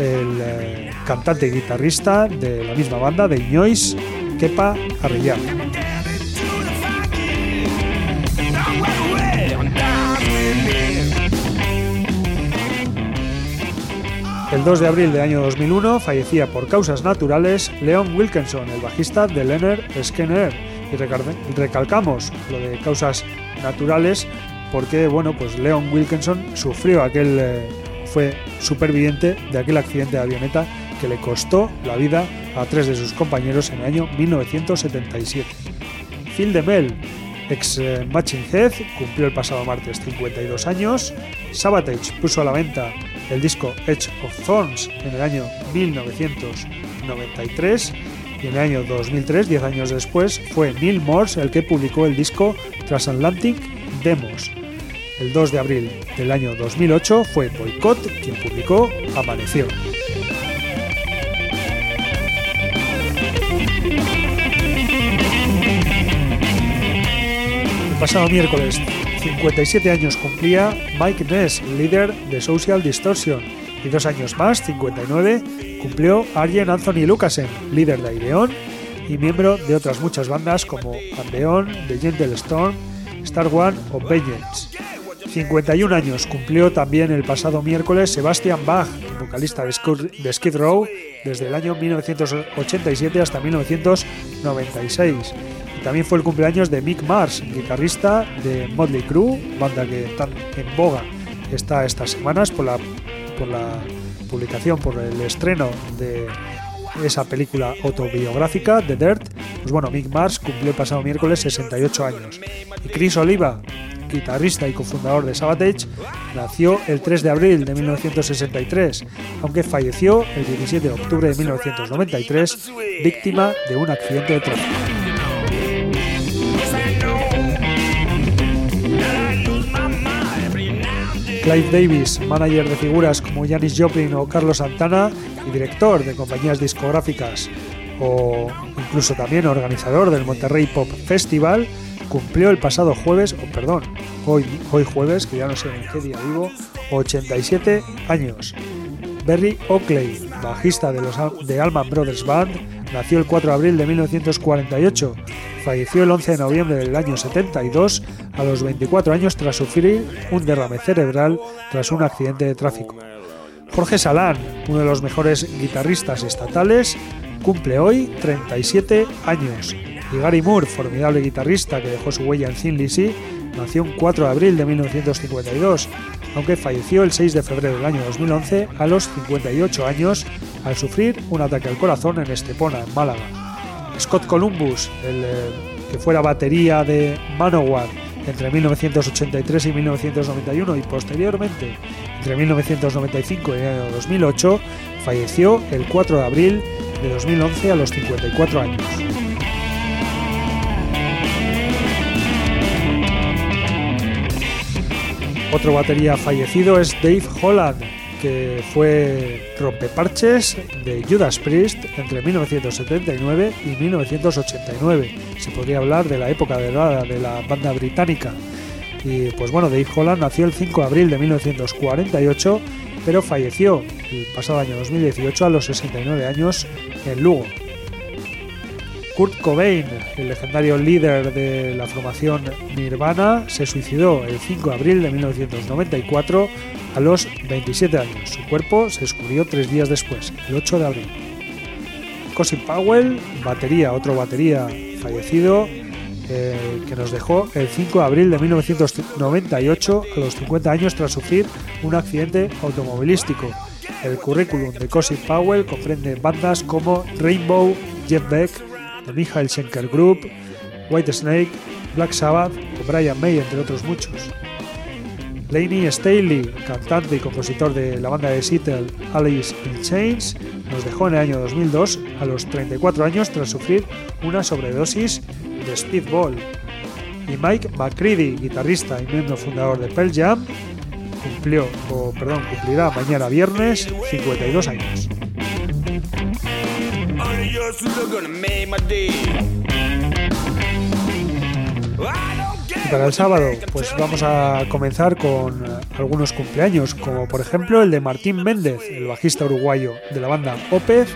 el 0.01 0.39
eh, 0.41 0.91
cantante 1.07 1.47
y 1.47 1.51
guitarrista 1.51 2.27
de 2.27 2.65
la 2.65 2.75
misma 2.75 2.99
banda, 2.99 3.29
de 3.29 3.39
Ñois, 3.39 3.97
Kepa 4.39 4.75
Arrellán. 5.03 5.39
El 14.53 14.65
2 14.65 14.81
de 14.81 14.89
abril 14.89 15.13
del 15.13 15.21
año 15.21 15.43
2001 15.43 16.01
fallecía 16.01 16.47
por 16.49 16.67
causas 16.67 17.05
naturales 17.05 17.71
Leon 17.81 18.17
Wilkinson, 18.17 18.69
el 18.69 18.81
bajista 18.81 19.29
de 19.29 19.45
Leonard 19.45 19.81
Skinner. 20.03 20.53
Y 20.93 20.97
recalcamos 21.55 22.33
lo 22.51 22.59
de 22.59 22.81
causas 22.81 23.25
naturales 23.63 24.27
porque 24.73 25.07
bueno 25.07 25.37
pues 25.37 25.57
Leon 25.57 25.93
Wilkinson 25.93 26.45
sufrió 26.55 27.05
aquel 27.05 27.39
eh, 27.39 27.69
fue 28.13 28.35
superviviente 28.61 29.37
de 29.51 29.59
aquel 29.59 29.77
accidente 29.77 30.17
de 30.17 30.23
avioneta 30.23 30.67
que 31.01 31.09
le 31.09 31.17
costó 31.17 31.69
la 31.85 31.97
vida 31.97 32.25
a 32.57 32.65
tres 32.67 32.87
de 32.87 32.95
sus 32.97 33.13
compañeros 33.13 33.71
en 33.71 33.81
el 33.81 33.87
año 33.87 34.09
1977. 34.19 35.49
Phil 36.37 36.53
DeMel, 36.53 36.95
ex 37.49 37.79
eh, 37.79 38.07
Matching 38.13 38.45
Head, 38.53 38.73
cumplió 38.99 39.27
el 39.27 39.35
pasado 39.35 39.65
martes 39.65 40.01
52 40.01 40.67
años. 40.67 41.15
Sabatage 41.53 42.13
puso 42.21 42.43
a 42.43 42.45
la 42.45 42.53
venta 42.53 42.93
el 43.31 43.41
disco 43.41 43.73
Edge 43.87 44.11
of 44.25 44.37
Thorns 44.45 44.89
en 44.89 45.15
el 45.15 45.23
año 45.23 45.45
1993 45.73 47.93
y 48.43 48.47
en 48.47 48.55
el 48.55 48.59
año 48.59 48.83
2003, 48.85 49.49
10 49.49 49.63
años 49.63 49.91
después, 49.91 50.41
fue 50.53 50.73
Neil 50.75 51.01
Morse 51.01 51.41
el 51.43 51.51
que 51.51 51.63
publicó 51.63 52.07
el 52.07 52.17
disco 52.17 52.57
Transatlantic 52.87 53.57
Demos. 54.03 54.51
El 55.21 55.35
2 55.35 55.53
de 55.53 55.59
abril 55.59 55.91
del 56.17 56.33
año 56.33 56.57
2008 56.57 57.25
fue 57.25 57.51
Boycott 57.51 57.99
quien 58.23 58.35
publicó 58.37 58.89
Amaneció. 59.15 59.67
El 67.91 67.99
pasado 68.01 68.31
miércoles, 68.31 68.81
57 69.23 69.91
años 69.91 70.17
cumplía 70.17 70.75
Mike 70.99 71.25
Ness, 71.25 71.63
líder 71.77 72.15
de 72.31 72.41
Social 72.41 72.83
Distortion, 72.83 73.43
y 73.85 73.89
dos 73.91 74.07
años 74.07 74.39
más, 74.39 74.63
59, 74.65 75.43
cumplió 75.83 76.25
Arjen 76.35 76.71
Anthony 76.71 77.07
Lucasen, 77.07 77.47
líder 77.73 78.01
de 78.01 78.09
Aireon 78.09 78.51
y 79.07 79.19
miembro 79.19 79.59
de 79.59 79.75
otras 79.75 80.01
muchas 80.01 80.29
bandas 80.29 80.65
como 80.65 80.95
Andeon, 81.19 81.69
The 81.89 81.99
Gentle 81.99 82.35
Storm, 82.35 82.75
Star 83.23 83.49
One 83.53 83.77
o 83.93 84.01
Vengeance. 84.01 84.70
51 85.31 85.95
años 85.95 86.27
cumplió 86.27 86.73
también 86.73 87.13
el 87.13 87.23
pasado 87.23 87.63
miércoles 87.63 88.13
Sebastian 88.13 88.67
Bach, 88.67 88.89
vocalista 89.21 89.65
de 89.65 89.73
Skid 90.33 90.57
Row 90.57 90.89
desde 91.25 91.47
el 91.47 91.55
año 91.55 91.77
1987 91.77 93.21
hasta 93.21 93.39
1996. 93.39 95.35
Y 95.79 95.85
también 95.85 96.05
fue 96.05 96.19
el 96.19 96.25
cumpleaños 96.25 96.69
de 96.69 96.83
Mick 96.83 97.03
Mars, 97.05 97.43
guitarrista 97.43 98.27
de 98.43 98.67
Motley 98.69 99.03
Crue, 99.03 99.41
banda 99.59 99.87
que 99.87 100.15
tan 100.19 100.31
en 100.31 100.77
boga 100.77 101.03
está 101.53 101.85
estas 101.85 102.11
semanas 102.11 102.51
por 102.51 102.65
la, 102.65 102.77
por 103.39 103.47
la 103.47 103.81
publicación, 104.29 104.79
por 104.79 104.99
el 104.99 105.21
estreno 105.21 105.69
de 105.97 106.27
esa 107.05 107.25
película 107.25 107.75
autobiográfica, 107.85 108.83
The 108.85 108.97
Dirt, 108.97 109.23
pues 109.61 109.71
bueno, 109.71 109.91
Mick 109.91 110.09
Mars 110.09 110.39
cumplió 110.39 110.71
el 110.71 110.77
pasado 110.77 111.03
miércoles 111.03 111.41
68 111.41 112.05
años. 112.05 112.41
Y 112.85 112.89
Chris 112.89 113.17
Oliva, 113.17 113.63
guitarrista 114.13 114.69
y 114.69 114.73
cofundador 114.73 115.25
de 115.25 115.35
Sabatage, 115.35 115.87
nació 116.35 116.81
el 116.87 117.01
3 117.01 117.23
de 117.23 117.31
abril 117.31 117.65
de 117.65 117.75
1963, 117.75 119.05
aunque 119.43 119.63
falleció 119.63 120.25
el 120.37 120.47
17 120.47 120.89
de 120.89 120.95
octubre 120.95 121.29
de 121.29 121.35
1993, 121.37 122.73
víctima 123.05 123.53
de 123.69 123.77
un 123.77 123.91
accidente 123.91 124.35
de 124.35 124.41
tráfico. 124.41 125.01
Clive 131.43 131.71
Davis, 131.73 132.21
manager 132.21 132.69
de 132.69 132.77
figuras 132.77 133.23
como 133.23 133.47
Janis 133.49 133.75
Joplin 133.77 134.13
o 134.13 134.29
Carlos 134.29 134.59
Santana 134.59 135.11
y 135.49 135.51
director 135.51 136.05
de 136.05 136.15
compañías 136.15 136.61
discográficas 136.61 137.49
o 137.99 138.49
incluso 138.79 139.15
también 139.15 139.47
organizador 139.47 140.11
del 140.11 140.25
Monterrey 140.25 140.67
Pop 140.67 140.89
Festival, 140.89 141.67
cumplió 142.11 142.51
el 142.51 142.59
pasado 142.59 142.95
jueves, 142.95 143.33
o 143.33 143.51
perdón, 143.53 143.85
hoy, 144.27 144.45
hoy 144.71 144.85
jueves, 144.85 145.27
que 145.27 145.39
ya 145.39 145.47
no 145.47 145.57
sé 145.57 145.75
en 145.75 145.89
qué 145.91 146.01
día 146.01 146.19
vivo, 146.27 146.51
87 146.91 147.83
años. 148.09 148.55
Berry 149.25 149.57
Oakley, 149.69 150.29
bajista 150.43 150.93
de, 150.93 151.01
los, 151.01 151.17
de 151.47 151.61
Allman 151.61 151.89
Brothers 151.89 152.27
Band, 152.27 152.51
nació 152.93 153.19
el 153.19 153.27
4 153.27 153.51
de 153.51 153.55
abril 153.55 153.77
de 153.77 153.87
1948. 153.87 155.15
Falleció 155.65 156.03
el 156.03 156.11
11 156.11 156.33
de 156.33 156.39
noviembre 156.39 156.77
del 156.77 156.97
año 156.97 157.17
72 157.17 158.03
a 158.33 158.45
los 158.45 158.63
24 158.63 159.13
años 159.13 159.37
tras 159.37 159.57
sufrir 159.57 160.05
un 160.31 160.45
derrame 160.45 160.79
cerebral 160.79 161.39
tras 161.71 161.93
un 161.93 162.03
accidente 162.03 162.45
de 162.47 162.55
tráfico. 162.55 162.97
Jorge 163.73 163.99
Salán, 163.99 164.37
uno 164.69 164.81
de 164.81 164.85
los 164.85 165.03
mejores 165.03 165.47
guitarristas 165.61 166.25
estatales, 166.25 166.97
cumple 167.43 167.79
hoy 167.79 168.07
37 168.21 169.07
años. 169.27 169.77
Y 170.13 170.19
Gary 170.19 170.43
Moore, 170.43 170.67
formidable 170.67 171.21
guitarrista 171.21 171.81
que 171.81 171.89
dejó 171.89 172.11
su 172.11 172.25
huella 172.25 172.49
en 172.49 172.55
Thin 172.55 172.77
Lizzy, 172.77 173.15
nació 173.57 173.83
un 173.83 173.93
4 173.93 174.25
de 174.25 174.31
abril 174.31 174.57
de 174.57 174.65
1952, 174.65 175.89
aunque 176.35 176.57
falleció 176.57 177.03
el 177.03 177.13
6 177.13 177.35
de 177.35 177.43
febrero 177.43 177.77
del 177.77 177.87
año 177.87 178.03
2011 178.05 178.69
a 178.79 178.87
los 178.87 179.09
58 179.09 179.87
años 179.87 180.27
al 180.65 180.77
sufrir 180.77 181.23
un 181.31 181.41
ataque 181.41 181.69
al 181.69 181.79
corazón 181.79 182.19
en 182.19 182.31
Estepona, 182.31 182.81
en 182.81 182.95
Málaga. 182.95 183.21
Scott 183.99 184.27
Columbus, 184.27 184.91
el 185.05 185.25
eh, 185.25 185.51
que 185.91 185.99
fuera 185.99 186.21
batería 186.21 186.85
de 186.85 187.19
Manowar 187.39 187.87
entre 188.27 188.51
1983 188.51 189.67
y 189.67 189.73
1991 189.73 190.77
y 190.77 190.83
posteriormente 190.83 191.77
entre 192.19 192.37
1995 192.37 193.55
y 193.55 193.59
el 193.59 193.67
año 193.67 193.91
2008, 193.93 194.61
falleció 195.05 195.63
el 195.71 195.87
4 195.87 196.19
de 196.19 196.25
abril 196.25 196.63
de 197.03 197.09
2011 197.09 197.73
a 197.73 197.77
los 197.77 197.91
54 197.91 198.61
años. 198.61 199.30
Otro 205.53 205.73
batería 205.75 206.17
fallecido 206.17 206.81
es 206.81 206.95
Dave 207.03 207.25
Holland, 207.43 207.83
que 208.23 208.63
fue 208.73 209.53
rompeparches 209.59 210.57
de 210.85 211.03
Judas 211.03 211.41
Priest 211.41 211.85
entre 211.97 212.23
1979 212.23 213.53
y 213.65 213.83
1989. 213.83 215.15
Se 215.39 215.51
podría 215.51 215.79
hablar 215.79 216.07
de 216.09 216.19
la 216.19 216.31
época 216.31 216.57
de 216.57 216.71
la, 216.71 217.03
de 217.03 217.19
la 217.19 217.41
banda 217.49 217.73
británica. 217.73 218.33
Y 219.05 219.31
pues 219.31 219.51
bueno, 219.51 219.69
Dave 219.69 219.87
Holland 219.93 220.21
nació 220.21 220.45
el 220.45 220.53
5 220.53 220.83
de 220.83 220.87
abril 220.87 221.11
de 221.11 221.19
1948, 221.19 222.61
pero 223.05 223.21
falleció 223.21 223.83
el 224.13 224.27
pasado 224.37 224.61
año 224.61 224.77
2018 224.77 225.47
a 225.47 225.51
los 225.51 225.65
69 225.65 226.27
años 226.27 226.69
en 227.07 227.23
Lugo. 227.25 227.45
Kurt 229.21 229.39
Cobain, 229.43 229.85
el 230.17 230.29
legendario 230.29 230.79
líder 230.79 231.35
de 231.35 231.75
la 231.75 231.87
formación 231.87 232.43
Nirvana, 232.75 233.45
se 233.49 233.67
suicidó 233.67 234.25
el 234.25 234.39
5 234.39 234.71
de 234.71 234.75
abril 234.75 235.03
de 235.03 235.11
1994 235.11 236.49
a 236.95 237.01
los 237.01 237.29
27 237.47 237.99
años. 237.99 238.31
Su 238.31 238.43
cuerpo 238.49 238.89
se 238.89 239.01
descubrió 239.01 239.45
tres 239.45 239.71
días 239.71 239.91
después, 239.91 240.33
el 240.49 240.55
8 240.55 240.79
de 240.79 240.87
abril. 240.87 241.07
Cosin 242.33 242.61
Powell, 242.61 243.21
batería, 243.45 243.93
otro 243.93 244.15
batería 244.17 244.69
fallecido, 245.03 245.69
eh, 246.31 246.81
que 246.89 246.97
nos 246.97 247.11
dejó 247.11 247.47
el 247.55 247.69
5 247.69 247.99
de 247.99 248.05
abril 248.07 248.31
de 248.31 248.39
1998 248.39 250.03
a 250.17 250.19
los 250.19 250.35
50 250.35 250.71
años 250.71 250.95
tras 250.95 251.13
sufrir 251.13 251.45
un 251.83 251.95
accidente 251.95 252.49
automovilístico. 252.63 253.51
El 254.03 254.17
currículum 254.17 254.73
de 254.73 254.89
Cosin 254.89 255.19
Powell 255.19 255.67
comprende 255.67 256.15
bandas 256.15 256.63
como 256.63 257.05
Rainbow, 257.19 257.77
Jeff 258.09 258.27
Beck, 258.31 258.70
Michael 259.13 259.49
Schenker 259.49 259.89
Group, 259.89 260.19
White 260.91 261.13
Snake, 261.13 261.51
Black 261.97 262.13
Sabbath 262.13 262.53
o 262.57 262.87
Brian 262.87 263.21
May, 263.21 263.39
entre 263.39 263.61
otros 263.61 263.85
muchos. 263.85 264.31
Laney 265.51 265.91
Staley, 265.91 266.43
cantante 266.67 267.17
y 267.17 267.19
compositor 267.19 267.75
de 267.75 268.01
la 268.01 268.09
banda 268.09 268.31
de 268.31 268.41
Seattle 268.41 268.87
Alice 269.13 269.55
in 269.65 269.83
Chains, 269.83 270.37
nos 270.71 270.85
dejó 270.85 271.09
en 271.09 271.15
el 271.15 271.21
año 271.21 271.41
2002 271.41 271.99
a 272.21 272.25
los 272.25 272.47
34 272.47 273.05
años 273.05 273.31
tras 273.31 273.51
sufrir 273.51 273.85
una 274.23 274.45
sobredosis 274.45 275.23
de 275.67 275.77
Speedball. 275.77 276.37
Y 277.27 277.37
Mike 277.37 277.69
McCready, 277.77 278.37
guitarrista 278.37 279.03
y 279.03 279.07
miembro 279.07 279.37
fundador 279.37 279.79
de 279.79 279.89
Pearl 279.89 280.13
Jam, 280.13 280.47
cumplió, 281.23 281.67
o 281.91 282.13
perdón, 282.13 282.43
cumplirá 282.49 282.91
mañana 282.91 283.29
viernes 283.29 283.89
52 284.11 284.69
años. 284.69 285.09
Para 292.91 293.07
el 293.07 293.13
sábado, 293.13 293.51
pues 293.73 293.95
vamos 293.97 294.21
a 294.25 294.65
comenzar 294.69 295.17
con 295.17 295.65
algunos 295.97 296.33
cumpleaños, 296.33 296.95
como 296.95 297.29
por 297.29 297.41
ejemplo 297.41 297.83
el 297.83 297.91
de 297.93 298.01
Martín 298.01 298.43
Méndez, 298.43 298.81
el 298.91 299.07
bajista 299.07 299.45
uruguayo 299.45 299.93
de 300.11 300.21
la 300.21 300.27
banda 300.27 300.57
Opez, 300.73 301.09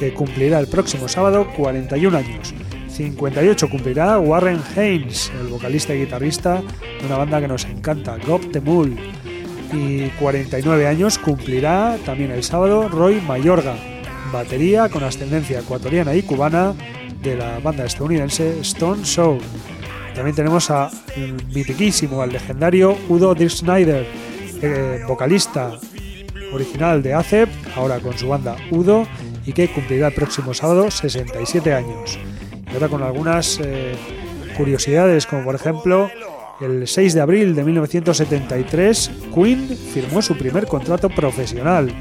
que 0.00 0.12
cumplirá 0.12 0.58
el 0.58 0.66
próximo 0.66 1.06
sábado 1.06 1.46
41 1.56 2.18
años. 2.18 2.52
58 2.88 3.70
cumplirá 3.70 4.18
Warren 4.18 4.60
Haynes, 4.76 5.30
el 5.40 5.46
vocalista 5.46 5.94
y 5.94 6.00
guitarrista 6.00 6.60
de 6.60 7.06
una 7.06 7.18
banda 7.18 7.40
que 7.40 7.48
nos 7.48 7.64
encanta, 7.66 8.18
Gob 8.26 8.50
the 8.50 8.60
Mule. 8.60 8.96
Y 9.72 10.08
49 10.18 10.88
años 10.88 11.18
cumplirá 11.18 11.98
también 12.04 12.32
el 12.32 12.42
sábado 12.42 12.88
Roy 12.88 13.20
Mayorga, 13.20 13.76
batería 14.30 14.88
con 14.88 15.02
ascendencia 15.02 15.60
ecuatoriana 15.60 16.14
y 16.14 16.22
cubana 16.22 16.74
de 17.22 17.36
la 17.36 17.58
banda 17.60 17.84
estadounidense 17.84 18.60
Stone 18.60 19.04
Soul. 19.04 19.40
También 20.14 20.36
tenemos 20.36 20.70
a 20.70 20.90
mitiquísimo, 21.54 22.20
al 22.22 22.32
legendario 22.32 22.96
Udo 23.08 23.34
Dirk 23.34 23.50
Snyder, 23.50 24.06
eh, 24.60 25.00
vocalista 25.08 25.78
original 26.52 27.02
de 27.02 27.14
ACEP, 27.14 27.48
ahora 27.76 27.98
con 27.98 28.16
su 28.18 28.28
banda 28.28 28.56
Udo, 28.70 29.06
y 29.46 29.52
que 29.52 29.68
cumplirá 29.68 30.08
el 30.08 30.14
próximo 30.14 30.52
sábado 30.52 30.90
67 30.90 31.72
años. 31.72 32.18
Y 32.70 32.74
ahora 32.74 32.88
con 32.88 33.02
algunas 33.02 33.58
eh, 33.62 33.94
curiosidades, 34.56 35.26
como 35.26 35.44
por 35.44 35.54
ejemplo, 35.54 36.10
el 36.60 36.86
6 36.86 37.14
de 37.14 37.20
abril 37.20 37.54
de 37.54 37.64
1973, 37.64 39.10
Queen 39.34 39.68
firmó 39.92 40.22
su 40.22 40.36
primer 40.36 40.66
contrato 40.66 41.08
profesional 41.08 41.92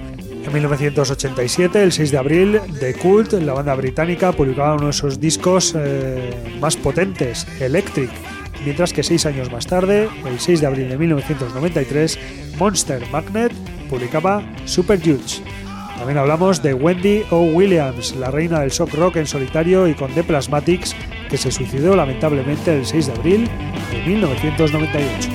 en 0.46 0.54
1987, 0.54 1.84
el 1.84 1.92
6 1.92 2.12
de 2.12 2.18
abril, 2.18 2.62
The 2.80 2.94
Cult, 2.96 3.34
la 3.34 3.54
banda 3.54 3.76
británica, 3.76 4.32
publicaba 4.32 4.76
uno 4.76 4.88
de 4.88 4.94
sus 4.94 5.20
discos 5.20 5.74
eh, 5.78 6.32
más 6.60 6.76
potentes, 6.76 7.48
Electric, 7.60 8.10
mientras 8.66 8.94
que 8.94 9.04
seis 9.04 9.26
años 9.26 9.52
más 9.52 9.68
tarde, 9.68 10.10
el 10.26 10.40
6 10.40 10.62
de 10.62 10.68
abril 10.68 10.90
de 10.90 10.98
1993, 10.98 12.20
Monster 12.58 13.02
Magnet 13.12 13.52
publicaba 13.90 14.44
Super 14.66 15.00
Huge. 15.00 15.44
También 15.98 16.18
hablamos 16.18 16.64
de 16.64 16.74
Wendy 16.74 17.24
O. 17.30 17.42
Williams, 17.42 18.16
la 18.16 18.32
reina 18.32 18.62
del 18.62 18.72
shock 18.72 18.94
rock 18.96 19.18
en 19.18 19.28
solitario 19.28 19.88
y 19.88 19.94
con 19.94 20.12
The 20.14 20.24
Plasmatics, 20.24 20.96
que 21.30 21.38
se 21.38 21.52
suicidó 21.52 21.96
lamentablemente 21.96 22.76
el 22.76 22.86
6 22.86 23.08
de 23.08 23.14
abril 23.14 23.50
de 23.92 24.02
1998. 24.08 25.30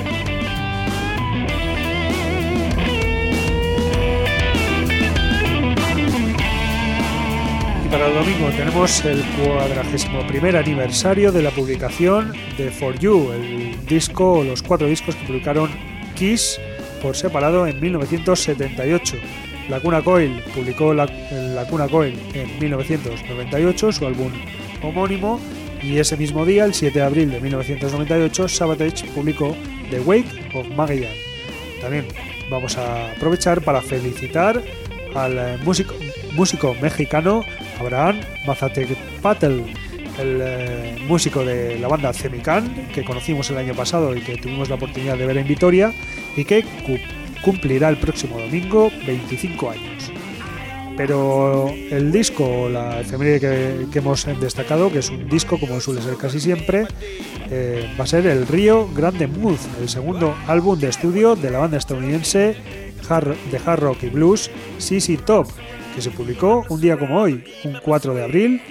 Para 7.91 8.07
el 8.07 8.13
domingo 8.13 8.49
tenemos 8.49 9.05
el 9.05 9.23
41 9.37 10.57
aniversario 10.57 11.31
de 11.31 11.41
la 11.41 11.51
publicación 11.51 12.33
de 12.57 12.71
For 12.71 12.97
You, 12.99 13.31
el 13.31 13.85
disco 13.85 14.39
o 14.39 14.43
los 14.43 14.61
cuatro 14.61 14.87
discos 14.87 15.15
que 15.15 15.25
publicaron 15.25 15.69
Kiss 16.15 16.59
por 17.01 17.15
separado 17.15 17.67
en 17.67 17.79
1978. 17.79 19.17
La 19.69 19.79
Cuna 19.79 20.01
Coil 20.01 20.41
publicó 20.53 20.93
la, 20.93 21.05
la 21.05 21.65
Cuna 21.65 21.87
Coil 21.87 22.17
en 22.33 22.59
1998, 22.59 23.91
su 23.91 24.05
álbum 24.05 24.31
homónimo, 24.81 25.39
y 25.81 25.97
ese 25.97 26.17
mismo 26.17 26.45
día, 26.45 26.65
el 26.65 26.73
7 26.73 26.99
de 26.99 27.05
abril 27.05 27.31
de 27.31 27.39
1998, 27.39 28.47
Sabatage 28.47 29.05
publicó 29.13 29.55
The 29.89 29.99
Wake 30.01 30.51
of 30.55 30.67
Magellan. 30.69 31.13
También 31.79 32.05
vamos 32.49 32.77
a 32.77 33.11
aprovechar 33.11 33.61
para 33.61 33.81
felicitar 33.81 34.61
al 35.15 35.59
músico, 35.63 35.93
músico 36.33 36.75
mexicano 36.81 37.43
Abraham 37.79 38.19
Patel, 39.21 39.65
el 40.19 40.39
eh, 40.41 40.95
músico 41.07 41.43
de 41.43 41.79
la 41.79 41.87
banda 41.87 42.13
Cemican, 42.13 42.87
que 42.93 43.03
conocimos 43.03 43.49
el 43.49 43.57
año 43.57 43.73
pasado 43.73 44.15
y 44.15 44.21
que 44.21 44.37
tuvimos 44.37 44.69
la 44.69 44.75
oportunidad 44.75 45.17
de 45.17 45.25
ver 45.25 45.37
en 45.37 45.47
Vitoria, 45.47 45.93
y 46.35 46.43
que 46.43 46.65
cumplirá 47.43 47.89
el 47.89 47.97
próximo 47.97 48.39
domingo 48.39 48.91
25 49.05 49.69
años. 49.69 50.11
Pero 50.97 51.69
el 51.91 52.11
disco, 52.11 52.67
la 52.69 53.01
efeméride 53.01 53.87
que, 53.91 53.99
hemos 53.99 54.25
destacado, 54.39 54.91
que 54.91 54.99
es 54.99 55.09
un 55.11 55.29
disco 55.29 55.59
como 55.59 55.79
suele 55.79 56.01
ser 56.01 56.17
casi 56.17 56.39
siempre, 56.39 56.87
eh, 57.51 57.87
va 57.99 58.03
a 58.03 58.07
ser 58.07 58.25
el 58.25 58.47
Río 58.47 58.89
Grande 58.95 59.27
Mood, 59.27 59.59
el 59.79 59.89
segundo 59.89 60.35
álbum 60.47 60.79
de 60.79 60.89
estudio 60.89 61.35
de 61.35 61.51
la 61.51 61.59
banda 61.59 61.77
estadounidense 61.77 62.55
de 63.07 63.57
hard 63.65 63.79
rock 63.79 64.03
y 64.03 64.09
blues 64.09 64.51
CC 64.79 65.17
Top, 65.17 65.47
que 65.97 66.03
se 66.03 66.11
publicó 66.11 66.63
un 66.69 66.79
día 66.79 66.95
como 66.95 67.19
hoy, 67.19 67.43
un 67.63 67.79
4 67.83 68.13
de 68.13 68.23
abril, 68.23 68.61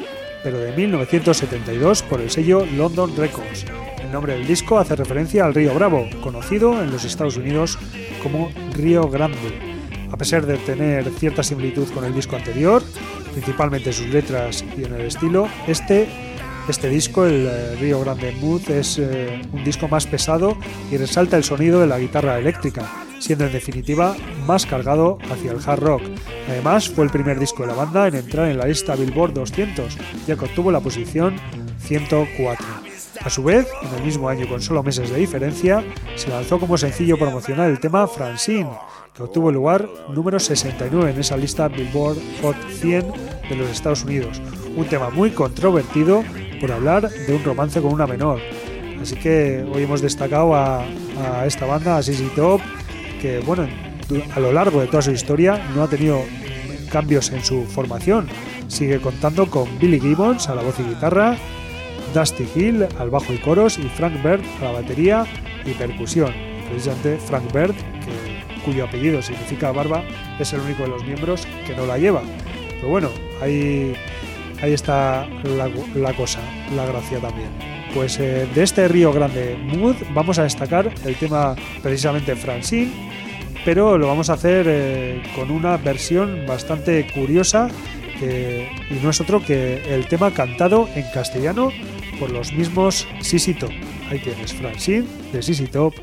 pero 0.44 0.60
de 0.60 0.70
1972 0.76 2.04
por 2.04 2.20
el 2.20 2.30
sello 2.30 2.64
London 2.76 3.16
Records. 3.16 3.64
El 4.00 4.12
nombre 4.12 4.34
del 4.34 4.46
disco 4.46 4.78
hace 4.78 4.94
referencia 4.94 5.44
al 5.44 5.52
río 5.52 5.74
Bravo, 5.74 6.08
conocido 6.22 6.80
en 6.80 6.92
los 6.92 7.04
Estados 7.04 7.36
Unidos 7.36 7.80
como 8.22 8.48
Río 8.74 9.08
Grande. 9.08 9.36
A 10.12 10.16
pesar 10.16 10.46
de 10.46 10.56
tener 10.58 11.10
cierta 11.18 11.42
similitud 11.42 11.88
con 11.92 12.04
el 12.04 12.14
disco 12.14 12.36
anterior, 12.36 12.80
principalmente 13.32 13.88
en 13.88 13.94
sus 13.96 14.06
letras 14.06 14.64
y 14.78 14.84
en 14.84 14.94
el 14.94 15.00
estilo, 15.00 15.48
este, 15.66 16.06
este 16.68 16.88
disco, 16.88 17.26
el 17.26 17.48
eh, 17.50 17.74
Río 17.80 18.02
Grande 18.02 18.36
Mood, 18.40 18.70
es 18.70 19.00
eh, 19.00 19.42
un 19.52 19.64
disco 19.64 19.88
más 19.88 20.06
pesado 20.06 20.56
y 20.92 20.96
resalta 20.96 21.36
el 21.36 21.42
sonido 21.42 21.80
de 21.80 21.88
la 21.88 21.98
guitarra 21.98 22.38
eléctrica, 22.38 22.88
siendo 23.18 23.46
en 23.46 23.52
definitiva 23.52 24.16
más 24.46 24.66
cargado 24.66 25.18
hacia 25.30 25.52
el 25.52 25.58
hard 25.64 25.80
rock. 25.80 26.02
Además, 26.48 26.88
fue 26.88 27.04
el 27.04 27.10
primer 27.10 27.38
disco 27.38 27.62
de 27.62 27.68
la 27.68 27.74
banda 27.74 28.08
en 28.08 28.14
entrar 28.14 28.48
en 28.48 28.58
la 28.58 28.66
lista 28.66 28.94
Billboard 28.94 29.34
200, 29.34 29.96
ya 30.26 30.36
que 30.36 30.44
obtuvo 30.44 30.70
la 30.70 30.80
posición 30.80 31.36
104. 31.80 32.66
A 33.24 33.30
su 33.30 33.42
vez, 33.42 33.66
en 33.82 33.94
el 33.98 34.04
mismo 34.04 34.28
año 34.28 34.48
con 34.48 34.60
solo 34.60 34.82
meses 34.82 35.10
de 35.10 35.18
diferencia, 35.18 35.82
se 36.14 36.28
lanzó 36.28 36.60
como 36.60 36.78
sencillo 36.78 37.18
promocional 37.18 37.70
el 37.70 37.80
tema 37.80 38.06
Francine, 38.06 38.70
que 39.14 39.22
obtuvo 39.22 39.48
el 39.48 39.56
lugar 39.56 39.88
número 40.10 40.38
69 40.38 41.10
en 41.10 41.20
esa 41.20 41.36
lista 41.36 41.68
Billboard 41.68 42.18
Hot 42.42 42.56
100 42.80 43.12
de 43.48 43.56
los 43.56 43.70
Estados 43.70 44.04
Unidos. 44.04 44.40
Un 44.76 44.84
tema 44.86 45.10
muy 45.10 45.30
controvertido 45.30 46.22
por 46.60 46.70
hablar 46.70 47.08
de 47.08 47.34
un 47.34 47.42
romance 47.42 47.80
con 47.80 47.92
una 47.92 48.06
menor. 48.06 48.40
Así 49.00 49.16
que 49.16 49.64
hoy 49.72 49.84
hemos 49.84 50.02
destacado 50.02 50.54
a, 50.54 50.84
esta 51.46 51.66
banda, 51.66 51.96
a 51.96 52.02
Sissy 52.02 52.28
Top, 52.34 52.60
que 53.20 53.40
bueno, 53.40 53.68
a 54.34 54.40
lo 54.40 54.52
largo 54.52 54.80
de 54.80 54.86
toda 54.86 55.02
su 55.02 55.10
historia 55.10 55.60
no 55.74 55.82
ha 55.82 55.88
tenido 55.88 56.22
cambios 56.90 57.30
en 57.30 57.44
su 57.44 57.64
formación. 57.64 58.28
Sigue 58.68 59.00
contando 59.00 59.46
con 59.48 59.78
Billy 59.78 60.00
Gibbons 60.00 60.48
a 60.48 60.54
la 60.54 60.62
voz 60.62 60.78
y 60.80 60.82
guitarra, 60.82 61.36
Dusty 62.14 62.48
Hill 62.54 62.86
al 62.98 63.10
bajo 63.10 63.32
y 63.32 63.38
coros 63.38 63.78
y 63.78 63.82
Frank 63.88 64.22
Bird 64.22 64.42
a 64.60 64.64
la 64.64 64.72
batería 64.72 65.26
y 65.64 65.72
percusión. 65.72 66.32
Precisamente 66.68 67.18
Frank 67.18 67.52
Bird, 67.52 67.74
cuyo 68.64 68.84
apellido 68.84 69.22
significa 69.22 69.72
barba, 69.72 70.02
es 70.38 70.52
el 70.52 70.60
único 70.60 70.82
de 70.82 70.88
los 70.88 71.04
miembros 71.04 71.46
que 71.66 71.76
no 71.76 71.86
la 71.86 71.98
lleva. 71.98 72.22
Pero 72.70 72.88
bueno, 72.88 73.10
ahí, 73.40 73.94
ahí 74.62 74.72
está 74.72 75.28
la, 75.44 76.12
cosa, 76.14 76.40
la 76.74 76.86
gracia 76.86 77.18
también. 77.20 77.75
Pues 77.96 78.20
eh, 78.20 78.46
de 78.54 78.62
este 78.62 78.88
Río 78.88 79.10
Grande 79.10 79.56
Mood 79.56 79.96
vamos 80.12 80.38
a 80.38 80.42
destacar 80.42 80.92
el 81.06 81.16
tema 81.16 81.56
precisamente 81.82 82.36
Francine, 82.36 82.92
pero 83.64 83.96
lo 83.96 84.06
vamos 84.06 84.28
a 84.28 84.34
hacer 84.34 84.66
eh, 84.68 85.22
con 85.34 85.50
una 85.50 85.78
versión 85.78 86.44
bastante 86.46 87.06
curiosa 87.14 87.68
y 88.20 89.02
no 89.02 89.08
es 89.08 89.20
otro 89.22 89.42
que 89.42 89.94
el 89.94 90.06
tema 90.08 90.30
cantado 90.30 90.90
en 90.94 91.04
castellano 91.12 91.70
por 92.20 92.30
los 92.30 92.52
mismos 92.52 93.08
Sissy 93.22 93.54
Top. 93.54 93.72
Ahí 94.10 94.18
tienes 94.18 94.52
Francine 94.52 95.06
de 95.32 95.42
Sissy 95.42 95.66
Top, 95.66 95.94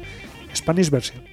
Spanish 0.56 0.90
version. 0.90 1.33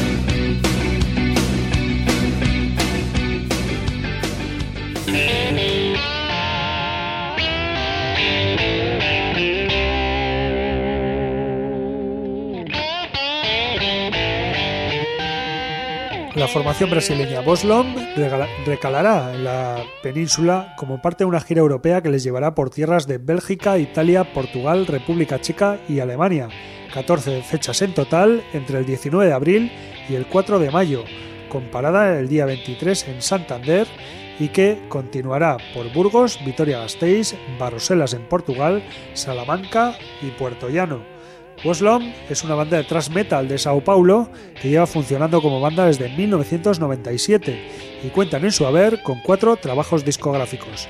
La 16.41 16.47
formación 16.47 16.89
brasileña 16.89 17.41
Boslom 17.41 17.95
recalará 18.65 19.31
en 19.31 19.43
la 19.43 19.83
península 20.01 20.73
como 20.75 20.99
parte 20.99 21.23
de 21.23 21.27
una 21.27 21.39
gira 21.39 21.61
europea 21.61 22.01
que 22.01 22.09
les 22.09 22.23
llevará 22.23 22.55
por 22.55 22.71
tierras 22.71 23.05
de 23.05 23.19
Bélgica, 23.19 23.77
Italia, 23.77 24.33
Portugal, 24.33 24.87
República 24.87 25.39
Checa 25.39 25.77
y 25.87 25.99
Alemania. 25.99 26.49
14 26.95 27.43
fechas 27.43 27.83
en 27.83 27.93
total 27.93 28.43
entre 28.53 28.79
el 28.79 28.87
19 28.87 29.27
de 29.27 29.33
abril 29.33 29.71
y 30.09 30.15
el 30.15 30.25
4 30.25 30.57
de 30.57 30.71
mayo, 30.71 31.03
comparada 31.47 32.17
el 32.17 32.27
día 32.27 32.47
23 32.47 33.09
en 33.09 33.21
Santander 33.21 33.85
y 34.39 34.47
que 34.47 34.81
continuará 34.89 35.57
por 35.75 35.93
Burgos, 35.93 36.39
Vitoria-Gasteiz, 36.43 37.35
Barroselas 37.59 38.15
en 38.15 38.27
Portugal, 38.27 38.81
Salamanca 39.13 39.95
y 40.23 40.31
Puerto 40.31 40.69
Llano. 40.69 41.10
Woslom 41.63 42.11
es 42.29 42.43
una 42.43 42.55
banda 42.55 42.77
de 42.77 42.83
thrash 42.83 43.09
metal 43.09 43.47
de 43.47 43.57
Sao 43.57 43.81
Paulo 43.81 44.29
que 44.61 44.69
lleva 44.69 44.87
funcionando 44.87 45.41
como 45.41 45.61
banda 45.61 45.85
desde 45.85 46.09
1997 46.09 48.01
y 48.03 48.09
cuentan 48.09 48.43
en 48.45 48.51
su 48.51 48.65
haber 48.65 49.03
con 49.03 49.19
cuatro 49.21 49.55
trabajos 49.57 50.03
discográficos. 50.03 50.87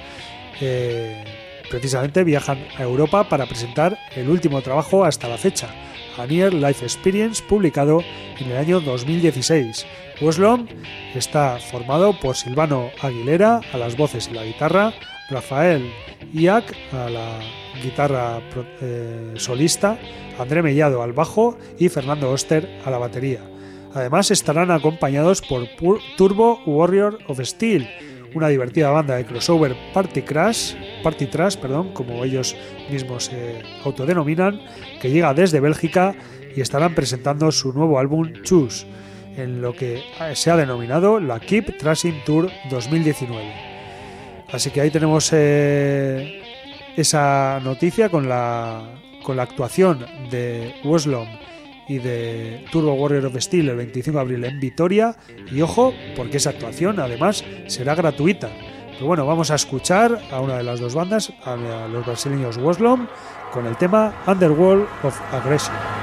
Eh, 0.62 1.24
Precisamente 1.72 2.26
viajan 2.26 2.68
a 2.78 2.84
Europa 2.84 3.24
para 3.30 3.46
presentar 3.46 3.98
el 4.14 4.30
último 4.30 4.62
trabajo 4.62 5.06
hasta 5.06 5.30
la 5.30 5.38
fecha, 5.38 5.70
A 6.18 6.26
Near 6.26 6.54
Life 6.54 6.84
Experience, 6.84 7.42
publicado 7.42 8.04
en 8.38 8.52
el 8.52 8.58
año 8.58 8.82
2016. 8.82 9.86
Weslom 10.20 10.68
está 11.16 11.58
formado 11.60 12.12
por 12.20 12.36
Silvano 12.36 12.92
Aguilera 13.02 13.62
a 13.72 13.78
las 13.78 13.96
voces 13.96 14.28
y 14.30 14.34
la 14.34 14.44
guitarra, 14.44 14.94
Rafael 15.30 15.90
Iac 16.34 16.76
a 16.92 17.10
la 17.10 17.40
guitarra 17.82 18.42
eh, 18.82 19.34
solista, 19.36 19.98
André 20.40 20.62
Mellado 20.62 21.02
al 21.02 21.14
bajo 21.14 21.58
y 21.78 21.90
Fernando 21.90 22.32
Oster 22.32 22.68
a 22.86 22.92
la 22.92 22.98
batería. 22.98 23.42
Además 23.94 24.32
estarán 24.32 24.72
acompañados 24.72 25.42
por 25.42 25.68
Turbo 26.18 26.62
Warrior 26.66 27.20
of 27.28 27.42
Steel, 27.42 27.90
una 28.34 28.48
divertida 28.48 28.90
banda 28.90 29.16
de 29.16 29.26
crossover 29.26 29.76
Party 29.94 30.22
Crash, 30.22 30.76
Party 31.04 31.26
Trash, 31.26 31.58
perdón, 31.58 31.94
como 31.94 32.24
ellos 32.24 32.56
mismos 32.90 33.26
se 33.26 33.62
autodenominan, 33.84 34.62
que 35.02 35.10
llega 35.10 35.34
desde 35.34 35.60
Bélgica 35.60 36.16
y 36.56 36.62
estarán 36.62 36.96
presentando 36.96 37.52
su 37.52 37.74
nuevo 37.74 38.00
álbum 38.00 38.32
Choose, 38.44 38.86
en 39.36 39.62
lo 39.62 39.74
que 39.74 40.02
se 40.34 40.52
ha 40.52 40.56
denominado 40.56 41.20
la 41.20 41.40
Keep 41.40 41.78
Trashing 41.78 42.24
Tour 42.26 42.50
2019. 42.70 43.54
Así 44.52 44.70
que 44.70 44.82
ahí 44.82 44.92
tenemos 44.92 45.30
eh, 45.34 46.41
esa 46.96 47.60
noticia 47.64 48.10
con 48.10 48.28
la, 48.28 49.02
con 49.24 49.38
la 49.38 49.44
actuación 49.44 50.06
de 50.30 50.74
Weslom 50.84 51.28
y 51.88 52.00
de 52.00 52.66
Turbo 52.72 52.94
Warrior 52.94 53.26
of 53.26 53.36
Steel 53.38 53.70
el 53.70 53.76
25 53.76 54.18
de 54.18 54.22
abril 54.22 54.46
en 54.46 54.60
Vitoria. 54.60 55.16
Y 55.52 55.62
ojo, 55.62 55.94
porque 56.16 56.38
esa 56.38 56.52
actuación 56.52 57.00
además 57.00 57.44
será 57.68 57.96
gratuita. 57.96 58.50
Pero 58.94 59.08
bueno, 59.08 59.26
vamos 59.26 59.52
a 59.52 59.56
escuchar 59.56 60.22
a 60.32 60.40
una 60.40 60.58
de 60.58 60.64
las 60.64 60.80
dos 60.80 60.94
bandas, 60.94 61.34
a 61.44 61.56
los 61.56 62.06
brasileños 62.06 62.58
Woslom, 62.58 63.08
con 63.52 63.66
el 63.66 63.76
tema 63.78 64.14
Underworld 64.28 64.88
of 65.04 65.20
Aggression. 65.34 66.01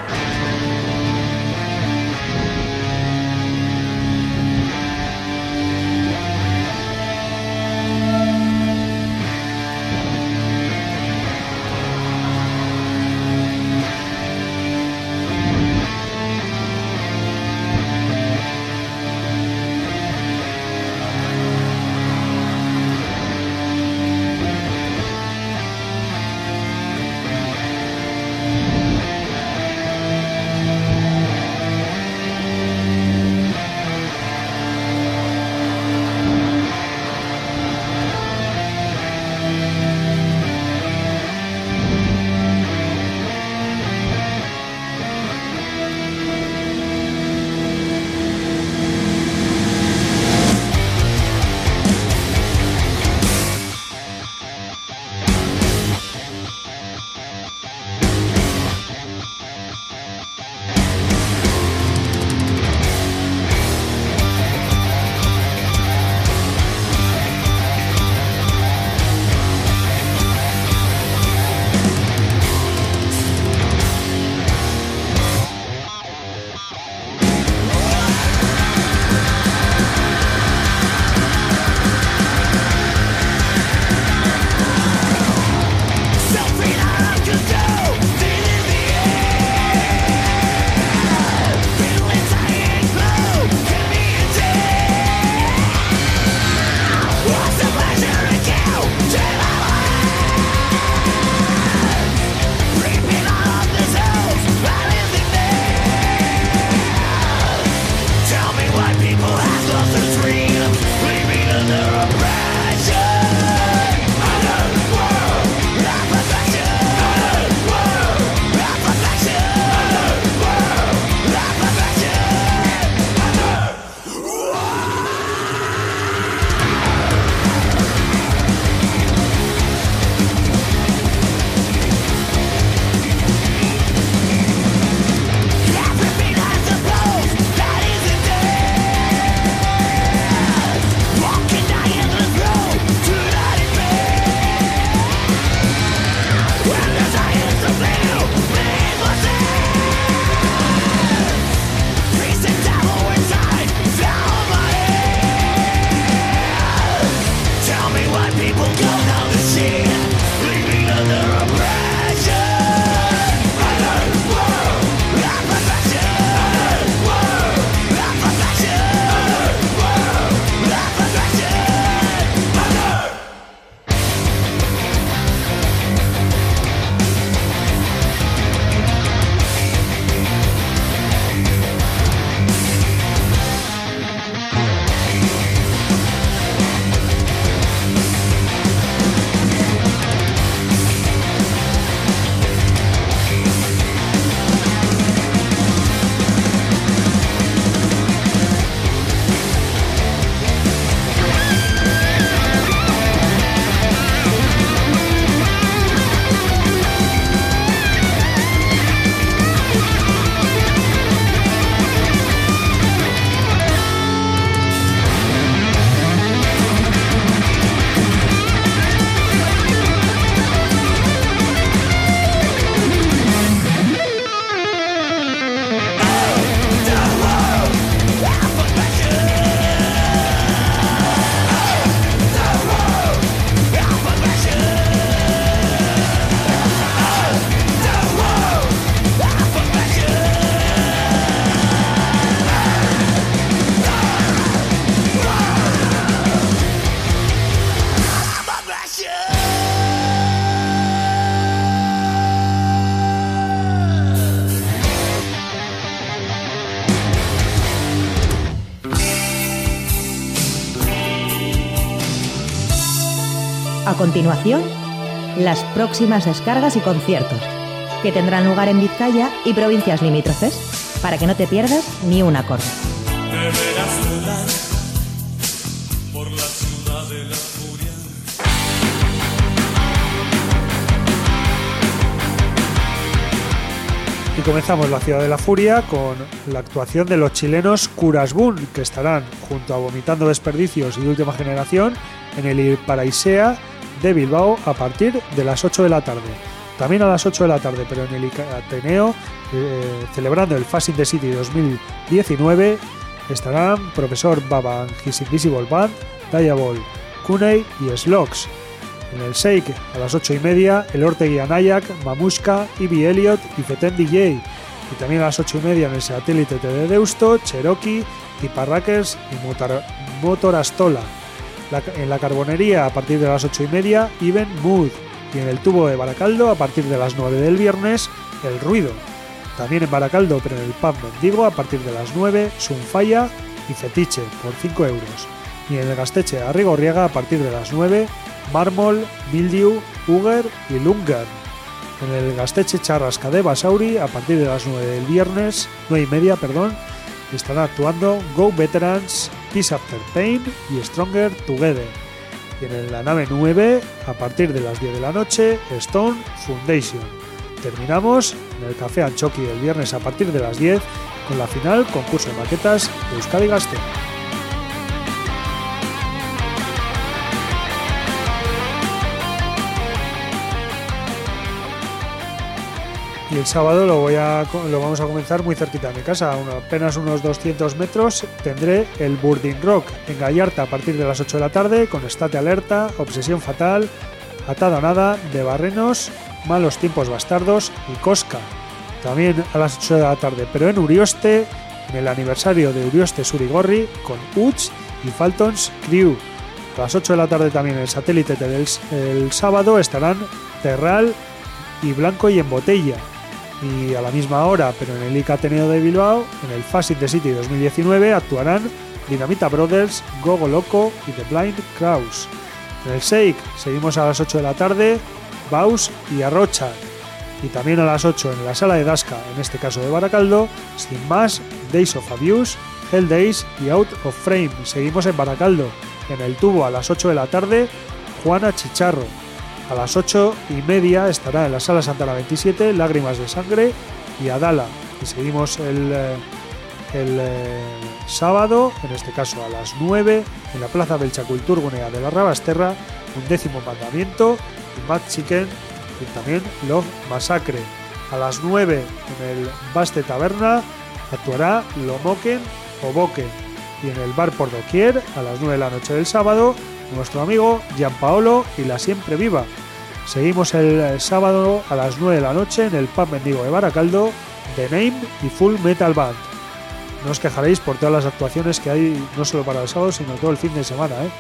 Continuación, 264.19 264.63
las 265.39 265.63
próximas 265.75 266.25
descargas 266.25 266.75
y 266.75 266.81
conciertos, 266.81 267.39
que 268.03 268.11
tendrán 268.11 268.47
lugar 268.47 268.67
en 268.67 268.81
Vizcaya 268.81 269.31
y 269.45 269.53
provincias 269.53 270.03
limítrofes, 270.03 270.99
para 271.01 271.19
que 271.19 271.27
no 271.29 271.37
te 271.37 271.47
pierdas 271.47 271.85
ni 272.05 272.21
un 272.23 272.35
acorde. 272.35 272.65
Y 284.37 284.41
comenzamos 284.41 284.91
la 284.91 284.99
Ciudad 284.99 285.21
de 285.21 285.29
la 285.29 285.39
Furia 285.39 285.83
con 285.83 286.17
la 286.53 286.59
actuación 286.59 287.07
de 287.07 287.19
los 287.19 287.33
chilenos 287.35 287.87
Curasbun, 287.87 288.67
que 288.75 288.83
estarán 288.83 289.23
junto 289.49 289.75
a 289.75 289.79
Vomitando 289.79 290.27
Desperdicios 290.27 290.99
y 290.99 291.07
Última 291.07 291.33
Generación 291.33 291.95
en 292.37 292.47
el 292.47 292.79
Paraisea 292.79 293.57
de 294.03 294.13
Bilbao 294.13 294.59
a 294.65 294.75
partir 294.75 295.21
de 295.37 295.45
las 295.45 295.65
8 295.65 295.83
de 295.83 295.89
la 295.89 296.03
tarde. 296.03 296.31
También 296.79 297.03
a 297.03 297.09
las 297.09 297.27
8 297.27 297.45
de 297.45 297.49
la 297.49 297.59
tarde, 297.59 297.85
pero 297.89 298.05
en 298.05 298.15
el 298.15 298.31
Ateneo, 298.57 299.15
eh, 299.53 300.05
celebrando 300.15 300.57
el 300.57 300.65
Fast 300.65 300.91
in 300.91 300.97
the 300.97 301.05
City 301.05 301.31
2019, 301.31 302.79
estarán 303.29 303.91
Profesor 303.93 304.41
Baba 304.49 304.87
His 305.05 305.21
Invisible 305.21 305.67
Band, 305.69 305.93
Diabol, 306.33 306.81
Kunei 307.27 307.65
y 307.81 307.97
Slogs. 307.97 308.49
En 309.13 309.23
el 309.23 309.33
Shake, 309.33 309.75
a 309.95 309.99
las 309.99 310.15
8 310.15 310.35
y 310.35 310.39
media, 310.39 310.87
el 310.93 311.03
Ortegui 311.03 311.41
Anayak, 311.41 311.85
Mamushka, 312.05 312.69
Ivy 312.79 313.07
Elliot 313.07 313.41
y 313.57 313.63
Feten 313.63 313.97
DJ. 313.97 314.41
Y 314.93 314.95
también 315.01 315.23
a 315.23 315.27
las 315.27 315.41
8 315.41 315.59
y 315.59 315.67
media 315.67 315.89
en 315.89 315.95
el 315.95 316.03
satélite 316.03 316.59
de 316.59 316.87
Deusto, 316.87 317.39
Cherokee, 317.39 318.05
Tiparrackers 318.41 319.19
y 319.33 320.25
Motorastola. 320.25 321.01
En 321.97 322.09
la 322.09 322.19
carbonería, 322.19 322.87
a 322.87 322.91
partir 322.91 323.19
de 323.19 323.29
las 323.29 323.45
8 323.45 323.65
y 323.65 323.69
media, 323.69 324.11
Even 324.21 324.49
Mood. 324.63 324.91
Y 325.35 325.39
en 325.39 325.49
el 325.49 325.59
tubo 325.59 325.87
de 325.89 325.97
Baracaldo, 325.97 326.51
a 326.51 326.55
partir 326.55 326.85
de 326.85 326.97
las 326.97 327.17
9 327.17 327.41
del 327.41 327.57
viernes, 327.57 328.09
El 328.45 328.59
Ruido. 328.61 328.91
También 329.57 329.83
en 329.83 329.91
Baracaldo, 329.91 330.41
pero 330.43 330.57
en 330.57 330.63
el 330.63 330.71
pub 330.71 330.95
Mendigo, 331.03 331.45
a 331.45 331.51
partir 331.51 331.81
de 331.81 331.93
las 331.93 332.15
9, 332.15 332.51
Sunfaya 332.59 333.29
y 333.69 333.75
Fetiche, 333.75 334.23
por 334.43 334.53
5 334.53 334.87
euros. 334.87 335.29
Y 335.69 335.77
en 335.77 335.89
el 335.89 335.97
Gasteche 335.97 336.41
Arrigorriaga, 336.41 337.05
a 337.05 337.09
partir 337.09 337.41
de 337.41 337.51
las 337.51 337.73
9, 337.73 338.07
Mármol, 338.53 339.05
Mildiu, 339.33 339.81
Uger 340.07 340.47
y 340.71 340.79
Lungan. 340.79 341.27
En 342.01 342.15
el 342.15 342.37
Gasteche 342.37 342.79
Charrasca 342.79 343.29
de 343.31 343.43
Basauri, 343.43 343.99
a 343.99 344.07
partir 344.07 344.39
de 344.39 344.47
las 344.47 344.67
9 344.67 344.87
del 344.87 345.05
viernes, 345.05 345.69
9 345.91 346.07
y 346.09 346.15
media, 346.15 346.37
perdón, 346.37 346.75
estarán 347.37 347.65
actuando 347.65 348.21
Go 348.37 348.53
Veterans, 348.53 349.31
Peace 349.53 349.75
After 349.75 349.99
Pain 350.15 350.43
y 350.71 350.83
Stronger 350.85 351.33
Together. 351.47 351.87
Y 352.61 352.65
en 352.65 352.91
la 352.91 353.03
nave 353.03 353.27
9, 353.29 353.81
a 354.07 354.13
partir 354.15 354.53
de 354.53 354.61
las 354.61 354.81
10 354.81 354.95
de 354.95 355.01
la 355.01 355.13
noche, 355.13 355.59
Stone 355.71 356.21
Foundation. 356.47 357.03
Terminamos 357.63 358.35
en 358.61 358.69
el 358.69 358.77
Café 358.77 359.03
Anchoqui 359.03 359.45
el 359.45 359.61
viernes 359.61 359.95
a 359.95 359.99
partir 359.99 360.33
de 360.33 360.41
las 360.41 360.59
10 360.59 360.81
con 361.29 361.39
la 361.39 361.47
final 361.47 361.87
concurso 361.87 362.31
de 362.31 362.37
maquetas 362.37 362.91
de 363.11 363.17
Euskadi 363.17 363.47
Gaste. 363.47 363.77
El 373.39 373.47
sábado 373.47 373.87
lo, 373.87 374.81
vamos 374.81 375.01
a 375.01 375.05
comenzar 375.05 375.45
muy 375.45 375.55
cerquita 375.55 375.89
de 375.89 375.99
mi 375.99 376.03
casa, 376.03 376.33
apenas 376.33 376.97
unos 376.97 377.23
200 377.23 377.77
metros. 377.77 378.25
Tendré 378.43 378.87
el 378.99 379.17
Burding 379.17 379.63
Rock 379.63 379.87
en 380.09 380.19
Gallarta 380.19 380.65
a 380.65 380.67
partir 380.67 380.97
de 380.97 381.05
las 381.05 381.21
8 381.21 381.37
de 381.37 381.41
la 381.41 381.51
tarde 381.51 381.87
con 381.87 382.05
Estate 382.05 382.37
Alerta, 382.37 382.89
Obsesión 382.99 383.41
Fatal, 383.41 383.89
Atada 384.49 384.81
Nada, 384.81 385.17
De 385.33 385.43
Barrenos, 385.45 386.11
Malos 386.47 386.79
Tiempos 386.79 387.09
Bastardos 387.09 387.71
y 387.93 387.97
Cosca. 388.01 388.39
También 389.03 389.45
a 389.55 389.59
las 389.59 389.79
8 389.79 389.95
de 389.95 390.03
la 390.03 390.17
tarde, 390.17 390.49
pero 390.53 390.69
en 390.69 390.79
Urioste, 390.79 391.47
en 391.91 391.97
el 391.97 392.09
aniversario 392.09 392.73
de 392.73 392.87
Urioste 392.87 393.23
Surigorri 393.23 393.89
con 394.05 394.19
Uch 394.35 394.71
y 395.05 395.09
Faltons 395.09 395.71
Crew. 395.87 396.17
A 396.77 396.83
las 396.83 396.95
8 396.95 397.13
de 397.13 397.17
la 397.17 397.29
tarde 397.29 397.51
también 397.51 397.79
el 397.79 397.89
satélite 397.89 398.35
del 398.35 398.67
el 398.91 399.33
sábado 399.33 399.79
estarán 399.79 400.17
Terral 400.63 401.15
y 401.83 401.93
Blanco 401.93 402.29
y 402.31 402.41
en 402.41 402.51
Botella 402.51 402.97
y 403.63 403.95
a 403.95 404.01
la 404.01 404.11
misma 404.11 404.45
hora, 404.47 404.73
pero 404.79 404.97
en 404.97 405.03
el 405.03 405.17
ICA 405.17 405.35
Ateneo 405.35 405.69
de 405.69 405.81
Bilbao, 405.81 406.25
en 406.45 406.53
el 406.53 406.63
Fast 406.63 406.93
the 406.93 407.09
City 407.09 407.31
2019 407.31 408.13
actuarán 408.13 408.71
Dinamita 409.09 409.49
Brothers, 409.49 410.03
Gogo 410.23 410.49
Loco 410.49 410.93
y 411.07 411.13
The 411.13 411.25
Blind 411.25 411.57
Kraus. 411.79 412.29
En 412.87 412.93
el 412.93 413.01
Shake 413.01 413.37
seguimos 413.57 413.99
a 413.99 414.07
las 414.07 414.21
8 414.21 414.39
de 414.39 414.45
la 414.45 414.55
tarde, 414.55 414.99
Baus 415.51 415.91
y 416.17 416.23
Arrocha. 416.23 416.69
Y 417.43 417.49
también 417.49 417.81
a 417.81 417.85
las 417.85 418.05
8 418.05 418.33
en 418.33 418.45
la 418.45 418.55
sala 418.55 418.75
de 418.75 418.85
Dasca, 418.85 419.17
en 419.35 419.41
este 419.41 419.59
caso 419.59 419.81
de 419.81 419.91
Baracaldo, 419.91 420.49
sin 420.77 421.07
más, 421.09 421.41
Days 421.73 421.95
of 421.97 422.11
Abuse, 422.11 422.57
Hell 422.93 423.09
Days 423.09 423.47
y 423.65 423.69
Out 423.69 423.89
of 424.05 424.15
Frame. 424.15 424.51
Seguimos 424.65 425.07
en 425.07 425.17
Baracaldo. 425.17 425.71
En 426.09 426.21
el 426.21 426.37
tubo 426.37 426.65
a 426.65 426.71
las 426.71 426.91
8 426.91 427.11
de 427.11 427.15
la 427.15 427.27
tarde, 427.27 427.69
Juana 428.25 428.55
Chicharro. 428.55 429.28
A 429.71 429.75
las 429.75 429.97
8 429.97 430.35
y 430.51 430.63
media 430.63 431.09
estará 431.09 431.47
en 431.47 431.53
la 431.53 431.61
Sala 431.61 431.83
Santana 431.83 432.15
27 432.15 432.73
Lágrimas 432.73 433.19
de 433.19 433.29
Sangre 433.29 433.73
y 434.23 434.31
Adala. 434.31 434.67
Y 435.03 435.07
seguimos 435.07 435.59
el, 435.59 435.93
eh, 435.93 436.17
el 436.95 437.19
eh, 437.21 437.61
sábado, 438.07 438.73
en 438.83 438.93
este 438.93 439.13
caso 439.13 439.45
a 439.45 439.49
las 439.51 439.75
9, 439.79 440.25
en 440.55 440.61
la 440.61 440.69
Plaza 440.69 440.97
Belchaculturgunea 440.97 441.91
de 441.91 442.01
la 442.01 442.09
Rabasterra, 442.09 442.75
un 443.15 443.29
décimo 443.29 443.61
mandamiento 443.61 444.39
y 444.77 444.89
Mad 444.89 445.03
Chicken 445.09 445.47
y 446.01 446.05
también 446.15 446.43
Love 446.67 446.87
Masacre. 447.11 447.61
A 448.11 448.17
las 448.17 448.43
9 448.43 448.83
en 449.21 449.39
el 449.39 449.51
Baste 449.75 450.03
Taberna 450.03 450.63
actuará 451.13 451.63
Lomoken 451.87 452.41
o 452.85 452.93
Boken. 452.93 453.29
Y 453.83 453.91
en 453.91 453.97
el 454.01 454.13
bar 454.13 454.31
por 454.33 454.51
doquier, 454.51 455.03
a 455.15 455.23
las 455.23 455.41
9 455.41 455.53
de 455.53 455.59
la 455.59 455.71
noche 455.71 455.93
del 455.93 456.07
sábado, 456.07 456.55
nuestro 456.95 457.21
amigo 457.23 457.61
Gianpaolo 457.77 458.45
y 458.57 458.65
la 458.65 458.79
siempre 458.79 459.17
viva. 459.17 459.45
Seguimos 460.07 460.55
el, 460.55 461.01
sábado 461.01 461.63
a 461.69 461.77
las 461.77 461.99
9 461.99 462.17
de 462.17 462.23
la 462.23 462.33
noche 462.33 462.67
en 462.67 462.75
el 462.75 462.87
Pub 462.87 463.11
Mendigo 463.11 463.45
de 463.45 463.51
Baracaldo, 463.51 464.11
The 464.57 464.69
Name 464.71 464.95
y 465.23 465.29
Full 465.29 465.57
Metal 465.63 465.93
Band. 465.93 466.17
No 467.05 467.11
os 467.11 467.21
quejaréis 467.21 467.61
por 467.61 467.77
todas 467.77 467.93
las 467.93 468.07
actuaciones 468.07 468.59
que 468.59 468.71
hay, 468.71 469.07
no 469.17 469.25
solo 469.25 469.45
para 469.45 469.63
el 469.63 469.69
sábado, 469.69 469.93
sino 469.93 470.15
todo 470.15 470.31
el 470.31 470.37
fin 470.37 470.55
de 470.55 470.65
semana. 470.65 470.95
¿eh? 471.05 471.11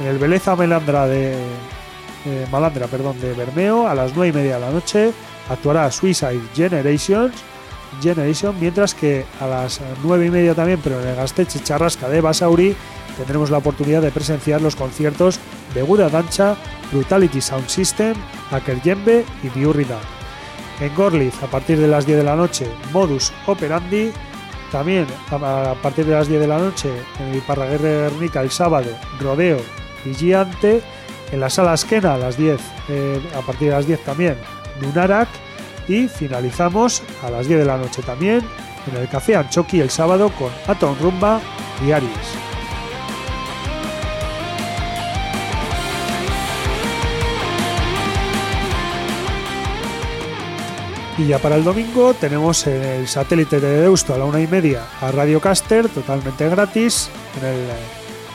En 0.00 0.06
el 0.06 0.18
Beleza 0.18 0.56
Melandra 0.56 1.06
de 1.06 1.34
eh, 2.26 2.46
Malandra, 2.50 2.88
perdón, 2.88 3.20
de 3.20 3.32
Bermeo, 3.34 3.86
a 3.86 3.94
las 3.94 4.14
9 4.14 4.28
y 4.28 4.32
media 4.32 4.54
de 4.54 4.60
la 4.60 4.70
noche 4.70 5.12
actuará 5.48 5.90
Suicide 5.90 6.40
Generations, 6.54 7.34
Generation, 8.02 8.56
mientras 8.60 8.94
que 8.94 9.24
a 9.40 9.46
las 9.46 9.80
9 10.02 10.26
y 10.26 10.30
media 10.30 10.54
también, 10.54 10.80
pero 10.82 11.00
en 11.00 11.08
el 11.08 11.16
Gasteche 11.16 11.62
Charrasca 11.62 12.08
de 12.08 12.20
Basauri, 12.20 12.76
tendremos 13.16 13.50
la 13.50 13.58
oportunidad 13.58 14.02
de 14.02 14.10
presenciar 14.10 14.60
los 14.60 14.76
conciertos 14.76 15.38
de 15.74 15.82
Buda 15.82 16.08
Dancha, 16.08 16.56
Brutality 16.92 17.40
Sound 17.40 17.68
System, 17.68 18.14
Yembe 18.82 19.24
y 19.42 19.48
Diurrida. 19.48 19.98
En 20.80 20.94
Gorlitz, 20.94 21.42
a 21.42 21.46
partir 21.46 21.78
de 21.78 21.88
las 21.88 22.06
10 22.06 22.18
de 22.18 22.24
la 22.24 22.36
noche, 22.36 22.66
Modus 22.92 23.32
Operandi. 23.46 24.10
También 24.72 25.06
a 25.30 25.74
partir 25.80 26.04
de 26.04 26.14
las 26.14 26.26
10 26.26 26.40
de 26.40 26.46
la 26.48 26.58
noche, 26.58 26.90
en 27.20 27.28
el 27.28 27.42
Parraguerre 27.42 28.10
Guernica 28.10 28.40
el 28.40 28.50
sábado, 28.50 28.90
Rodeo 29.20 29.58
y 30.04 30.14
Giante. 30.14 30.82
En 31.30 31.40
la 31.40 31.48
sala 31.48 31.74
Esquena 31.74 32.14
a 32.14 32.18
las 32.18 32.36
10, 32.36 32.60
eh, 32.88 33.20
a 33.36 33.40
partir 33.40 33.68
de 33.68 33.74
las 33.74 33.86
10 33.86 34.04
también, 34.04 34.36
Nunarak. 34.80 35.28
Y 35.88 36.08
finalizamos 36.08 37.02
a 37.22 37.30
las 37.30 37.46
10 37.46 37.60
de 37.60 37.66
la 37.66 37.76
noche 37.76 38.02
también 38.02 38.42
en 38.90 38.96
el 39.00 39.08
Café 39.08 39.36
Anchoqui 39.36 39.80
el 39.80 39.90
sábado 39.90 40.30
con 40.38 40.50
Atom 40.66 40.96
Rumba 41.00 41.40
y 41.86 41.92
Aries. 41.92 42.44
Y 51.16 51.28
ya 51.28 51.38
para 51.38 51.54
el 51.54 51.62
domingo 51.62 52.12
tenemos 52.14 52.66
en 52.66 52.82
el 52.82 53.06
satélite 53.06 53.60
de 53.60 53.82
Deusto 53.82 54.14
a 54.14 54.18
la 54.18 54.24
una 54.24 54.40
y 54.40 54.48
media 54.48 54.82
a 55.00 55.12
Radio 55.12 55.40
Caster, 55.40 55.88
totalmente 55.88 56.48
gratis, 56.48 57.08
en 57.40 57.46
el 57.46 57.68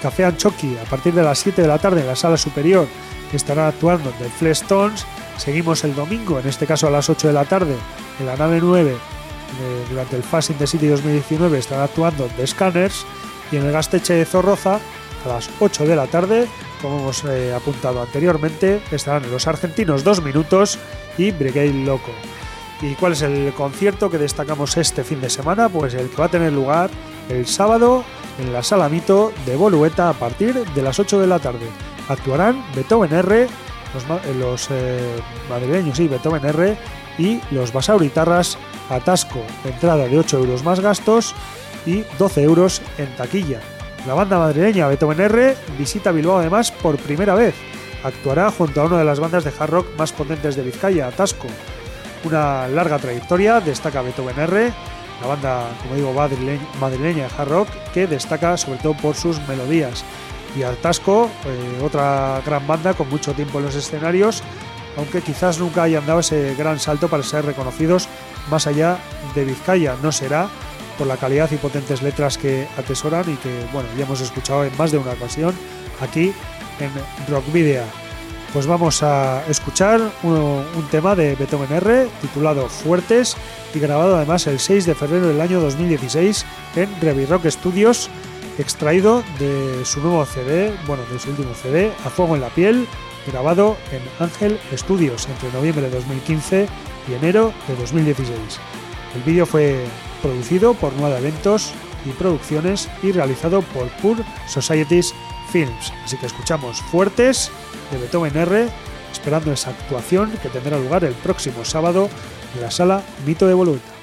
Café 0.01 0.23
Anchoqui 0.23 0.77
a 0.77 0.89
partir 0.89 1.13
de 1.13 1.23
las 1.23 1.39
7 1.39 1.61
de 1.61 1.67
la 1.67 1.77
tarde 1.77 2.01
en 2.01 2.07
la 2.07 2.15
sala 2.15 2.37
superior, 2.37 2.87
que 3.29 3.35
estará 3.35 3.67
actuando 3.67 4.11
The 4.11 4.29
Fleshtones. 4.29 5.05
Seguimos 5.39 5.85
el 5.85 5.95
domingo, 5.95 6.37
en 6.37 6.47
este 6.47 6.67
caso 6.67 6.87
a 6.87 6.91
las 6.91 7.09
8 7.09 7.27
de 7.29 7.33
la 7.33 7.45
tarde, 7.45 7.73
en 8.19 8.25
la 8.25 8.35
nave 8.35 8.59
9, 8.61 8.97
durante 9.89 10.17
el 10.17 10.21
Fast 10.23 10.49
in 10.49 10.57
the 10.57 10.67
City 10.67 10.87
2019, 10.87 11.57
estarán 11.57 11.85
actuando 11.85 12.27
The 12.35 12.45
Scanners. 12.45 13.05
Y 13.49 13.55
en 13.55 13.65
el 13.65 13.71
Gasteche 13.71 14.15
de 14.15 14.25
Zorroza, 14.25 14.79
a 15.25 15.27
las 15.27 15.49
8 15.61 15.85
de 15.85 15.95
la 15.95 16.07
tarde, 16.07 16.45
como 16.81 16.99
hemos 16.99 17.23
eh, 17.23 17.53
apuntado 17.53 18.01
anteriormente, 18.01 18.81
estarán 18.91 19.31
los 19.31 19.47
argentinos 19.47 20.03
dos 20.03 20.21
minutos 20.21 20.77
y 21.17 21.31
Brigade 21.31 21.85
Loco. 21.85 22.11
¿Y 22.81 22.95
cuál 22.95 23.13
es 23.13 23.21
el 23.21 23.53
concierto 23.53 24.09
que 24.09 24.17
destacamos 24.17 24.75
este 24.75 25.05
fin 25.05 25.21
de 25.21 25.29
semana? 25.29 25.69
Pues 25.69 25.93
el 25.93 26.09
que 26.09 26.17
va 26.17 26.25
a 26.25 26.31
tener 26.31 26.51
lugar 26.51 26.89
el 27.29 27.47
sábado 27.47 28.03
en 28.39 28.51
la 28.51 28.61
Sala 28.61 28.89
Mito 28.89 29.31
de 29.45 29.55
Bolueta 29.55 30.09
a 30.09 30.13
partir 30.13 30.53
de 30.53 30.81
las 30.81 30.99
8 30.99 31.19
de 31.19 31.27
la 31.27 31.39
tarde. 31.39 31.67
Actuarán 32.09 32.63
Beethoven 32.75 33.13
R, 33.13 33.47
los, 34.37 34.67
eh, 34.71 35.19
madrileños, 35.49 35.97
sí, 35.97 36.07
Beethoven 36.07 36.45
R 36.45 36.77
y 37.17 37.39
los 37.51 37.73
Basauritarras 37.73 38.57
Atasco, 38.89 39.41
entrada 39.65 40.07
de 40.07 40.17
8 40.17 40.37
euros 40.37 40.63
más 40.63 40.79
gastos 40.79 41.35
y 41.85 42.03
12 42.17 42.43
euros 42.43 42.81
en 42.97 43.15
taquilla. 43.15 43.59
La 44.07 44.13
banda 44.13 44.39
madrileña 44.39 44.87
Beethoven 44.87 45.19
R 45.19 45.55
visita 45.77 46.11
Bilbao 46.11 46.37
además 46.37 46.71
por 46.71 46.97
primera 46.97 47.35
vez. 47.35 47.55
Actuará 48.03 48.49
junto 48.49 48.81
a 48.81 48.85
una 48.85 48.97
de 48.97 49.03
las 49.03 49.19
bandas 49.19 49.43
de 49.43 49.51
hard 49.57 49.69
rock 49.69 49.87
más 49.97 50.13
potentes 50.13 50.55
de 50.55 50.63
Vizcaya, 50.63 51.07
Atasco. 51.07 51.47
Una 52.23 52.67
larga 52.67 52.97
trayectoria, 52.97 53.59
destaca 53.59 54.01
Beethoven 54.01 54.39
R, 54.39 54.73
la 55.21 55.27
banda, 55.27 55.69
como 55.81 55.95
digo, 55.95 56.13
madrileña 56.79 57.27
de 57.27 57.33
hard 57.37 57.49
rock, 57.49 57.69
que 57.93 58.07
destaca 58.07 58.55
sobre 58.57 58.79
todo 58.79 58.95
por 58.95 59.15
sus 59.15 59.39
melodías. 59.47 60.03
Y 60.55 60.63
Atasco, 60.63 61.29
eh, 61.45 61.81
otra 61.83 62.41
gran 62.45 62.65
banda 62.65 62.93
con 62.93 63.09
mucho 63.09 63.33
tiempo 63.33 63.59
en 63.59 63.65
los 63.65 63.75
escenarios, 63.75 64.43
aunque 64.97 65.21
quizás 65.21 65.59
nunca 65.59 65.83
hayan 65.83 66.05
dado 66.05 66.19
ese 66.19 66.55
gran 66.55 66.79
salto 66.79 67.07
para 67.07 67.23
ser 67.23 67.45
reconocidos 67.45 68.07
más 68.49 68.67
allá 68.67 68.97
de 69.35 69.45
Vizcaya. 69.45 69.95
No 70.01 70.11
será 70.11 70.49
por 70.97 71.07
la 71.07 71.17
calidad 71.17 71.49
y 71.51 71.57
potentes 71.57 72.01
letras 72.01 72.37
que 72.37 72.67
atesoran 72.77 73.31
y 73.31 73.35
que 73.37 73.65
bueno 73.71 73.87
ya 73.97 74.05
hemos 74.05 74.21
escuchado 74.21 74.65
en 74.65 74.75
más 74.77 74.91
de 74.91 74.97
una 74.97 75.11
ocasión 75.11 75.55
aquí 76.01 76.33
en 76.79 76.91
Rock 77.31 77.51
Video. 77.53 77.85
Pues 78.53 78.65
vamos 78.65 79.03
a 79.03 79.45
escuchar 79.47 80.01
un, 80.23 80.65
tema 80.89 81.15
de 81.15 81.35
Beethoven 81.35 81.71
R 81.71 82.07
titulado 82.19 82.67
Fuertes 82.67 83.37
y 83.75 83.79
grabado 83.79 84.15
además 84.15 84.47
el 84.47 84.59
6 84.59 84.87
de 84.87 84.95
febrero 84.95 85.27
del 85.27 85.39
año 85.39 85.61
2016 85.61 86.45
en 86.75 86.89
Revi 86.99 87.25
Rock 87.25 87.45
Studios, 87.45 88.09
extraído 88.57 89.23
de 89.39 89.85
su 89.85 90.01
nuevo 90.01 90.25
CD, 90.25 90.73
bueno, 90.87 91.03
de 91.11 91.19
su 91.19 91.29
último 91.29 91.53
CD, 91.53 91.91
A 92.05 92.09
Fuego 92.09 92.35
en 92.35 92.41
la 92.41 92.49
Piel, 92.49 92.87
grabado 93.27 93.77
en 93.91 94.01
Ángel 94.23 94.59
Studios 94.75 95.27
entre 95.29 95.51
noviembre 95.51 95.89
de 95.89 95.95
2015 95.95 96.67
y 97.07 97.13
enero 97.13 97.53
de 97.67 97.75
2016. 97.75 98.37
El 99.15 99.23
vídeo 99.23 99.45
fue 99.45 99.85
producido 100.21 100.73
por 100.73 100.93
Nueva 100.93 101.19
Eventos 101.19 101.73
y 102.05 102.09
Producciones 102.11 102.89
y 103.03 103.11
realizado 103.11 103.61
por 103.61 103.87
Pure 104.01 104.23
Societies 104.47 105.13
Films. 105.51 105.91
Así 106.03 106.17
que 106.17 106.27
escuchamos 106.27 106.81
Fuertes 106.81 107.51
de 107.91 107.97
Beethoven 107.97 108.37
R, 108.37 108.69
esperando 109.11 109.51
esa 109.51 109.71
actuación 109.71 110.31
que 110.41 110.49
tendrá 110.49 110.77
lugar 110.77 111.03
el 111.03 111.13
próximo 111.13 111.65
sábado 111.65 112.09
en 112.55 112.61
la 112.61 112.71
sala 112.71 113.03
Mito 113.25 113.47
de 113.47 113.53
Voluta. 113.53 113.98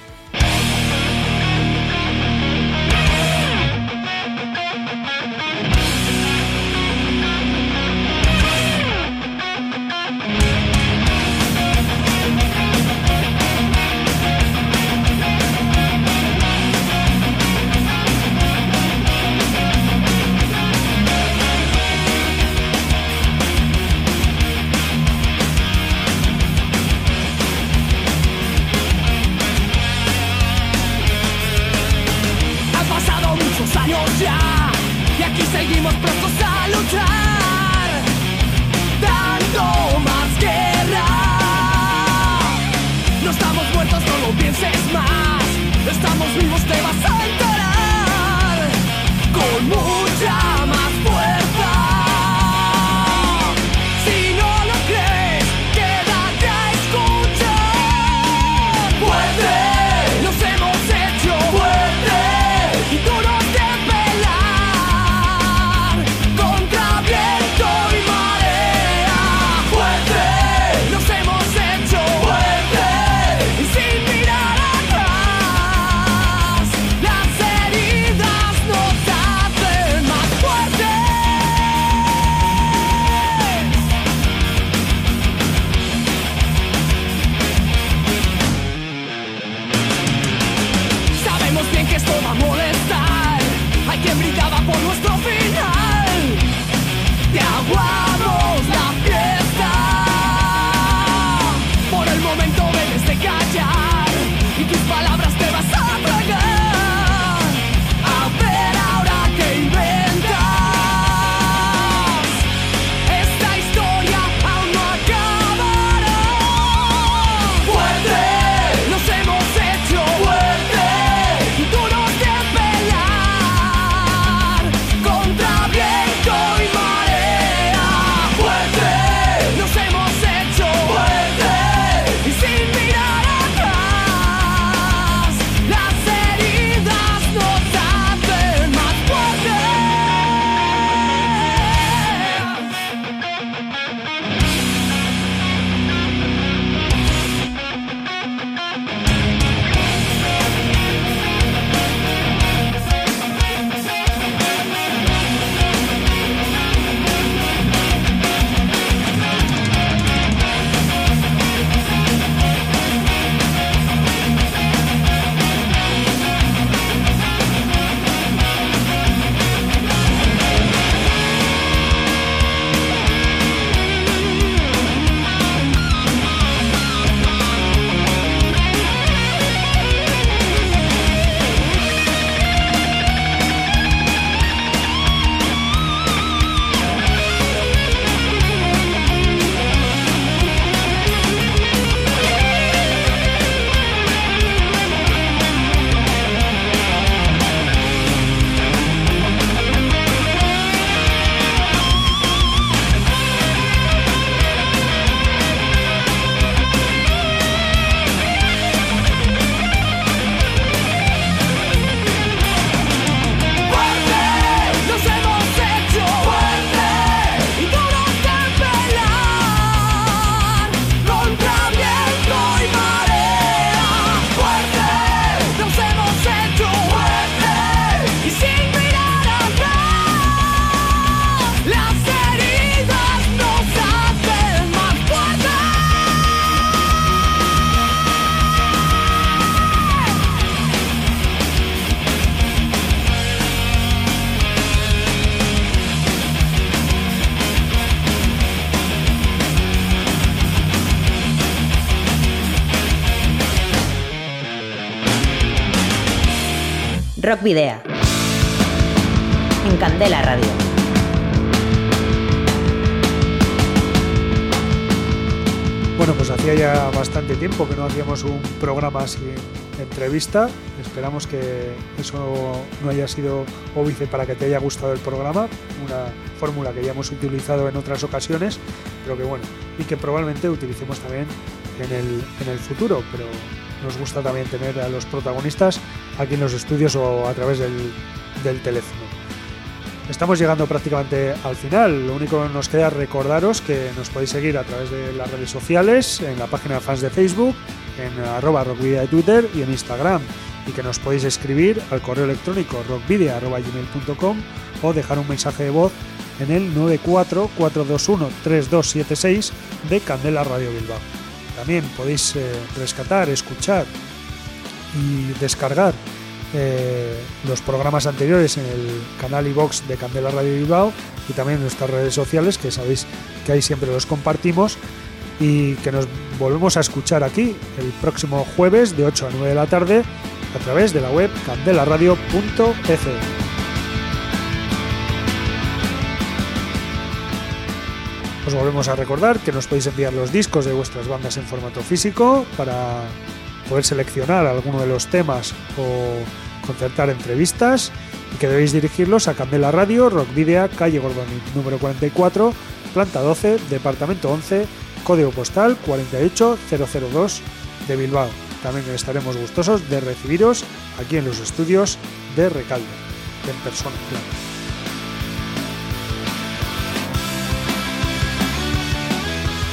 Rock 257.26 257.42
Video. 257.42 257.74
En 259.68 259.76
Candela 259.78 260.22
Radio. 260.22 260.46
Bueno, 265.98 266.14
pues 266.14 266.30
hacía 266.30 266.54
ya 266.54 266.90
bastante 266.90 267.34
tiempo 267.34 267.68
que 267.68 267.74
no 267.74 267.86
hacíamos 267.86 268.22
un 268.22 268.40
programa 268.60 269.08
sin 269.08 269.34
entrevista. 269.80 270.48
Esperamos 270.80 271.26
que 271.26 271.74
eso 271.98 272.62
no 272.84 272.90
haya 272.90 273.08
sido 273.08 273.44
óbice 273.74 274.06
para 274.06 274.24
que 274.24 274.36
te 274.36 274.44
haya 274.44 274.60
gustado 274.60 274.92
el 274.92 275.00
programa, 275.00 275.48
una 275.84 276.12
fórmula 276.38 276.70
que 276.70 276.84
ya 276.84 276.92
hemos 276.92 277.10
utilizado 277.10 277.68
en 277.68 277.76
otras 277.76 278.04
ocasiones, 278.04 278.60
pero 279.02 279.16
que 279.16 279.24
bueno, 279.24 279.44
y 279.80 279.82
que 279.82 279.96
probablemente 279.96 280.48
utilicemos 280.48 281.00
también 281.00 281.26
en 281.80 281.92
el, 281.92 282.22
en 282.40 282.52
el 282.52 282.58
futuro, 282.60 283.02
pero 283.10 283.24
nos 283.82 283.98
gusta 283.98 284.22
también 284.22 284.46
tener 284.46 284.78
a 284.78 284.88
los 284.88 285.04
protagonistas 285.06 285.80
aquí 286.18 286.34
en 286.34 286.40
los 286.40 286.52
estudios 286.52 286.96
o 286.96 287.28
a 287.28 287.34
través 287.34 287.58
del, 287.58 287.92
del 288.44 288.60
teléfono. 288.62 289.06
Estamos 290.08 290.38
llegando 290.38 290.66
prácticamente 290.66 291.34
al 291.42 291.56
final. 291.56 292.06
Lo 292.06 292.14
único 292.14 292.40
que 292.42 292.50
nos 292.50 292.68
queda 292.68 292.86
es 292.88 292.92
recordaros 292.92 293.60
que 293.60 293.90
nos 293.96 294.08
podéis 294.08 294.30
seguir 294.30 294.56
a 294.56 294.62
través 294.62 294.88
de 294.90 295.12
las 295.12 295.28
redes 295.30 295.50
sociales, 295.50 296.20
en 296.20 296.38
la 296.38 296.46
página 296.46 296.76
de 296.76 296.80
fans 296.80 297.00
de 297.00 297.10
Facebook, 297.10 297.56
en 297.98 298.16
arroba 298.24 298.62
rockvidia 298.62 299.00
de 299.00 299.08
Twitter 299.08 299.50
y 299.52 299.62
en 299.62 299.70
Instagram. 299.70 300.22
Y 300.66 300.72
que 300.72 300.84
nos 300.84 301.00
podéis 301.00 301.24
escribir 301.24 301.82
al 301.90 302.00
correo 302.02 302.24
electrónico 302.24 302.84
rockvidia.gmail.com 302.88 304.36
o 304.82 304.92
dejar 304.92 305.18
un 305.18 305.26
mensaje 305.28 305.64
de 305.64 305.70
voz 305.70 305.90
en 306.38 306.52
el 306.52 306.72
944213276 306.74 309.50
de 309.90 310.00
Candela 310.00 310.44
Radio 310.44 310.70
Bilbao. 310.70 311.00
También 311.56 311.82
podéis 311.96 312.36
eh, 312.36 312.52
rescatar, 312.78 313.28
escuchar 313.28 313.86
y 314.96 315.32
descargar 315.40 315.94
eh, 316.54 317.20
los 317.46 317.60
programas 317.60 318.06
anteriores 318.06 318.56
en 318.56 318.64
el 318.64 319.02
canal 319.20 319.46
iBox 319.48 319.86
de 319.88 319.96
Candela 319.96 320.30
Radio 320.30 320.54
Bilbao 320.54 320.92
y 321.28 321.32
también 321.32 321.56
en 321.56 321.62
nuestras 321.62 321.90
redes 321.90 322.14
sociales, 322.14 322.56
que 322.56 322.70
sabéis 322.70 323.06
que 323.44 323.52
ahí 323.52 323.62
siempre 323.62 323.90
los 323.90 324.06
compartimos 324.06 324.78
y 325.40 325.74
que 325.76 325.92
nos 325.92 326.06
volvemos 326.38 326.76
a 326.76 326.80
escuchar 326.80 327.24
aquí 327.24 327.56
el 327.78 327.90
próximo 328.00 328.46
jueves 328.56 328.96
de 328.96 329.04
8 329.04 329.26
a 329.26 329.30
9 329.32 329.48
de 329.48 329.54
la 329.54 329.66
tarde 329.66 330.02
a 330.54 330.64
través 330.64 330.92
de 330.92 331.00
la 331.00 331.10
web 331.10 331.30
candelaradio.fm. 331.44 333.46
Os 338.46 338.54
volvemos 338.54 338.86
a 338.86 338.94
recordar 338.94 339.40
que 339.40 339.50
nos 339.50 339.66
podéis 339.66 339.88
enviar 339.88 340.12
los 340.12 340.30
discos 340.30 340.64
de 340.64 340.72
vuestras 340.72 341.08
bandas 341.08 341.36
en 341.36 341.42
formato 341.42 341.80
físico 341.80 342.46
para 342.56 343.02
poder 343.68 343.84
seleccionar 343.84 344.46
alguno 344.46 344.80
de 344.80 344.86
los 344.86 345.06
temas 345.06 345.54
o 345.78 346.66
concertar 346.66 347.10
entrevistas 347.10 347.92
y 348.34 348.38
que 348.38 348.48
debéis 348.48 348.72
dirigirlos 348.72 349.28
a 349.28 349.34
Candela 349.34 349.70
Radio, 349.70 350.10
Rock 350.10 350.34
Video, 350.34 350.68
calle 350.76 350.98
Gordoni, 350.98 351.40
número 351.54 351.78
44, 351.78 352.52
planta 352.92 353.20
12, 353.20 353.58
departamento 353.70 354.30
11, 354.30 354.66
código 355.04 355.30
postal 355.30 355.76
48002 355.86 357.42
de 357.88 357.96
Bilbao. 357.96 358.28
También 358.62 358.86
estaremos 358.94 359.36
gustosos 359.36 359.88
de 359.88 360.00
recibiros 360.00 360.64
aquí 361.00 361.18
en 361.18 361.26
los 361.26 361.38
estudios 361.40 361.98
de 362.34 362.48
Recalde, 362.48 362.86
en 363.48 363.56
persona, 363.62 363.96
claro. 364.10 364.45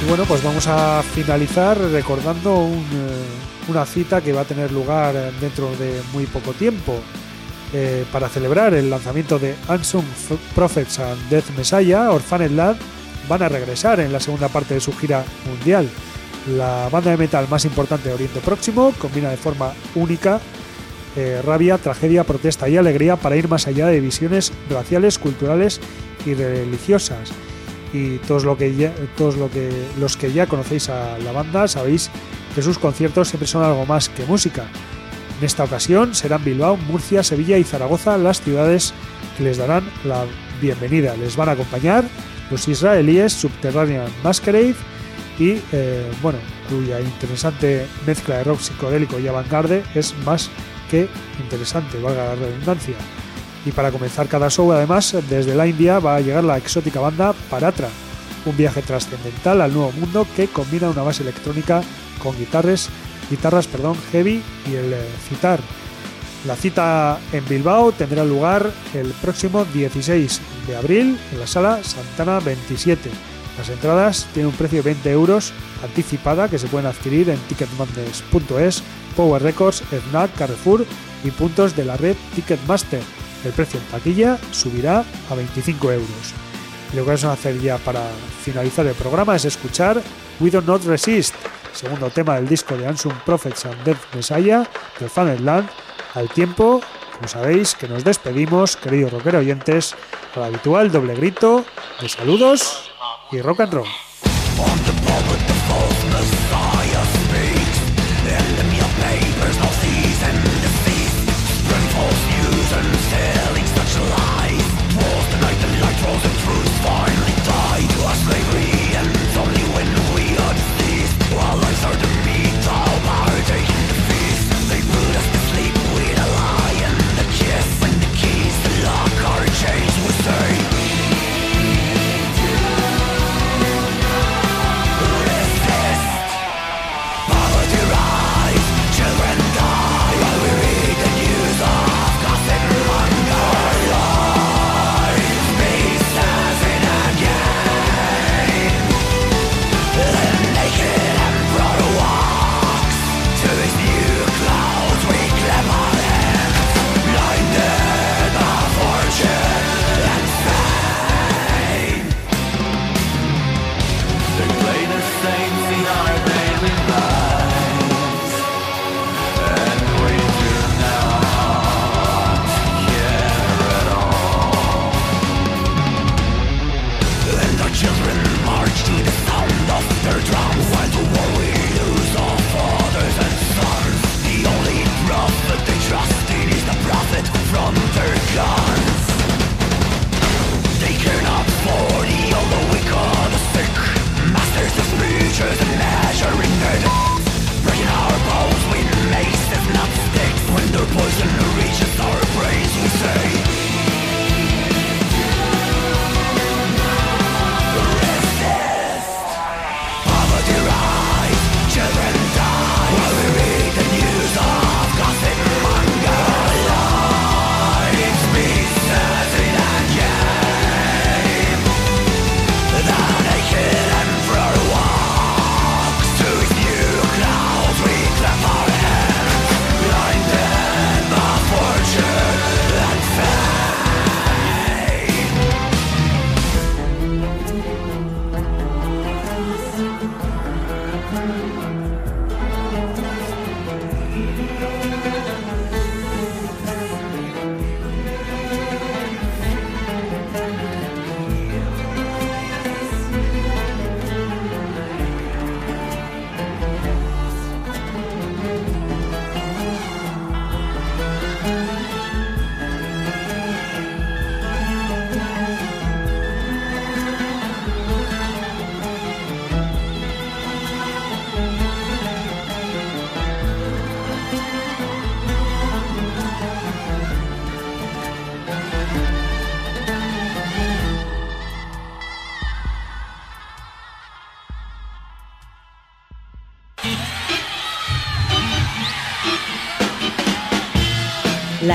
Y 0.04 0.06
bueno, 0.06 0.24
pues 0.26 0.42
vamos 0.42 0.66
a 0.66 1.02
finalizar 1.02 1.78
recordando 1.78 2.68
eh, 2.68 3.70
una 3.70 3.86
cita 3.86 4.20
que 4.20 4.34
va 4.34 4.42
a 4.42 4.44
tener 4.44 4.70
lugar 4.70 5.14
dentro 5.40 5.70
de 5.76 6.02
muy 6.12 6.26
poco 6.26 6.52
tiempo. 6.52 7.00
Eh, 7.72 8.04
para 8.12 8.28
celebrar 8.28 8.74
el 8.74 8.90
lanzamiento 8.90 9.38
de 9.38 9.54
Unsung 9.66 10.04
Prophets 10.54 10.98
and 10.98 11.28
Death 11.30 11.50
Messiah, 11.56 12.10
Orphaned 12.10 12.50
Lad 12.50 12.76
van 13.28 13.42
a 13.42 13.48
regresar 13.48 13.98
en 14.00 14.12
la 14.12 14.20
segunda 14.20 14.48
parte 14.48 14.74
de 14.74 14.80
su 14.80 14.92
gira 14.92 15.24
mundial. 15.46 15.88
La 16.54 16.90
banda 16.90 17.10
de 17.10 17.16
metal 17.16 17.48
más 17.48 17.64
importante 17.64 18.10
de 18.10 18.14
Oriente 18.14 18.40
Próximo 18.40 18.92
combina 18.98 19.30
de 19.30 19.38
forma 19.38 19.72
única 19.94 20.38
eh, 21.16 21.40
rabia, 21.42 21.78
tragedia, 21.78 22.24
protesta 22.24 22.68
y 22.68 22.76
alegría 22.76 23.16
para 23.16 23.36
ir 23.36 23.48
más 23.48 23.66
allá 23.66 23.86
de 23.86 24.00
visiones 24.00 24.52
raciales, 24.68 25.18
culturales 25.18 25.80
y 26.26 26.34
religiosas 26.34 27.32
y 27.94 28.18
todos 28.18 28.44
lo 28.44 28.58
que 28.58 28.90
todos 29.16 29.36
lo 29.36 29.48
que 29.50 29.70
los 29.98 30.16
que 30.16 30.32
ya 30.32 30.46
conocéis 30.46 30.90
a 30.90 31.16
la 31.20 31.32
banda 31.32 31.68
sabéis 31.68 32.10
que 32.54 32.60
sus 32.60 32.78
conciertos 32.78 33.28
siempre 33.28 33.46
son 33.46 33.62
algo 33.62 33.86
más 33.86 34.08
que 34.08 34.26
música. 34.26 34.66
En 35.38 35.46
esta 35.46 35.64
ocasión 35.64 36.14
serán 36.14 36.44
Bilbao, 36.44 36.76
Murcia, 36.76 37.22
Sevilla 37.22 37.56
y 37.56 37.64
Zaragoza 37.64 38.18
las 38.18 38.40
ciudades 38.40 38.92
que 39.36 39.44
les 39.44 39.58
darán 39.58 39.84
la 40.04 40.24
bienvenida. 40.60 41.16
Les 41.16 41.36
van 41.36 41.48
a 41.48 41.52
acompañar 41.52 42.04
los 42.50 42.68
israelíes 42.68 43.32
Subterranean 43.32 44.08
Masquerade 44.22 44.74
y 45.38 45.60
eh, 45.72 46.10
bueno, 46.22 46.38
cuya 46.68 47.00
interesante 47.00 47.86
mezcla 48.06 48.38
de 48.38 48.44
rock 48.44 48.60
psicodélico 48.60 49.18
y 49.18 49.26
avant-garde 49.26 49.82
es 49.94 50.14
más 50.24 50.50
que 50.90 51.08
interesante, 51.42 52.00
valga 52.00 52.26
la 52.26 52.34
redundancia. 52.34 52.94
Y 53.64 53.72
para 53.72 53.90
comenzar 53.90 54.28
cada 54.28 54.50
show, 54.50 54.70
además, 54.72 55.16
desde 55.28 55.54
la 55.54 55.66
India 55.66 55.98
va 55.98 56.16
a 56.16 56.20
llegar 56.20 56.44
la 56.44 56.58
exótica 56.58 57.00
banda 57.00 57.32
Paratra, 57.48 57.88
un 58.44 58.56
viaje 58.56 58.82
trascendental 58.82 59.60
al 59.60 59.72
nuevo 59.72 59.92
mundo 59.92 60.26
que 60.36 60.48
combina 60.48 60.90
una 60.90 61.02
base 61.02 61.22
electrónica 61.22 61.82
con 62.22 62.36
guitarras, 62.36 62.90
guitarras 63.30 63.66
perdón, 63.66 63.96
heavy 64.12 64.42
y 64.70 64.74
el 64.74 64.94
citar. 65.28 65.60
Eh, 65.60 65.84
la 66.46 66.56
cita 66.56 67.18
en 67.32 67.42
Bilbao 67.48 67.92
tendrá 67.92 68.22
lugar 68.22 68.70
el 68.92 69.06
próximo 69.22 69.64
16 69.72 70.40
de 70.66 70.76
abril 70.76 71.18
en 71.32 71.40
la 71.40 71.46
sala 71.46 71.82
Santana 71.82 72.38
27. 72.40 73.08
Las 73.56 73.70
entradas 73.70 74.26
tienen 74.34 74.50
un 74.50 74.56
precio 74.58 74.82
de 74.82 74.90
20 74.90 75.10
euros 75.10 75.54
anticipada 75.82 76.48
que 76.48 76.58
se 76.58 76.66
pueden 76.66 76.86
adquirir 76.86 77.30
en 77.30 77.38
ticketmasters.es, 77.48 78.82
Power 79.16 79.42
Records, 79.42 79.82
FNAC, 79.82 80.34
Carrefour 80.34 80.84
y 81.22 81.30
puntos 81.30 81.74
de 81.74 81.86
la 81.86 81.96
red 81.96 82.16
Ticketmaster 82.34 83.00
el 83.44 83.52
precio 83.52 83.80
en 83.80 83.86
taquilla 83.86 84.38
subirá 84.50 85.04
a 85.30 85.34
25 85.34 85.92
euros. 85.92 86.34
Y 86.92 86.96
lo 86.96 87.02
que 87.02 87.08
vamos 87.08 87.24
a 87.24 87.32
hacer 87.32 87.60
ya 87.60 87.78
para 87.78 88.02
finalizar 88.42 88.86
el 88.86 88.94
programa 88.94 89.36
es 89.36 89.44
escuchar 89.44 90.00
We 90.40 90.50
Do 90.50 90.62
Not 90.62 90.84
Resist, 90.84 91.34
segundo 91.72 92.10
tema 92.10 92.36
del 92.36 92.48
disco 92.48 92.76
de 92.76 92.86
Ansum 92.86 93.12
Prophets 93.24 93.66
and 93.66 93.84
Death 93.84 94.14
Messiah 94.14 94.64
de 94.98 95.08
Fanland, 95.08 95.68
al 96.14 96.28
tiempo, 96.28 96.80
como 97.14 97.28
sabéis, 97.28 97.74
que 97.74 97.88
nos 97.88 98.04
despedimos, 98.04 98.76
queridos 98.76 99.12
rockero 99.12 99.40
oyentes, 99.40 99.94
al 100.36 100.44
habitual 100.44 100.90
doble 100.90 101.14
grito 101.14 101.64
de 102.00 102.08
saludos 102.08 102.90
y 103.32 103.40
rock 103.40 103.60
and 103.60 103.74
roll. 103.74 104.93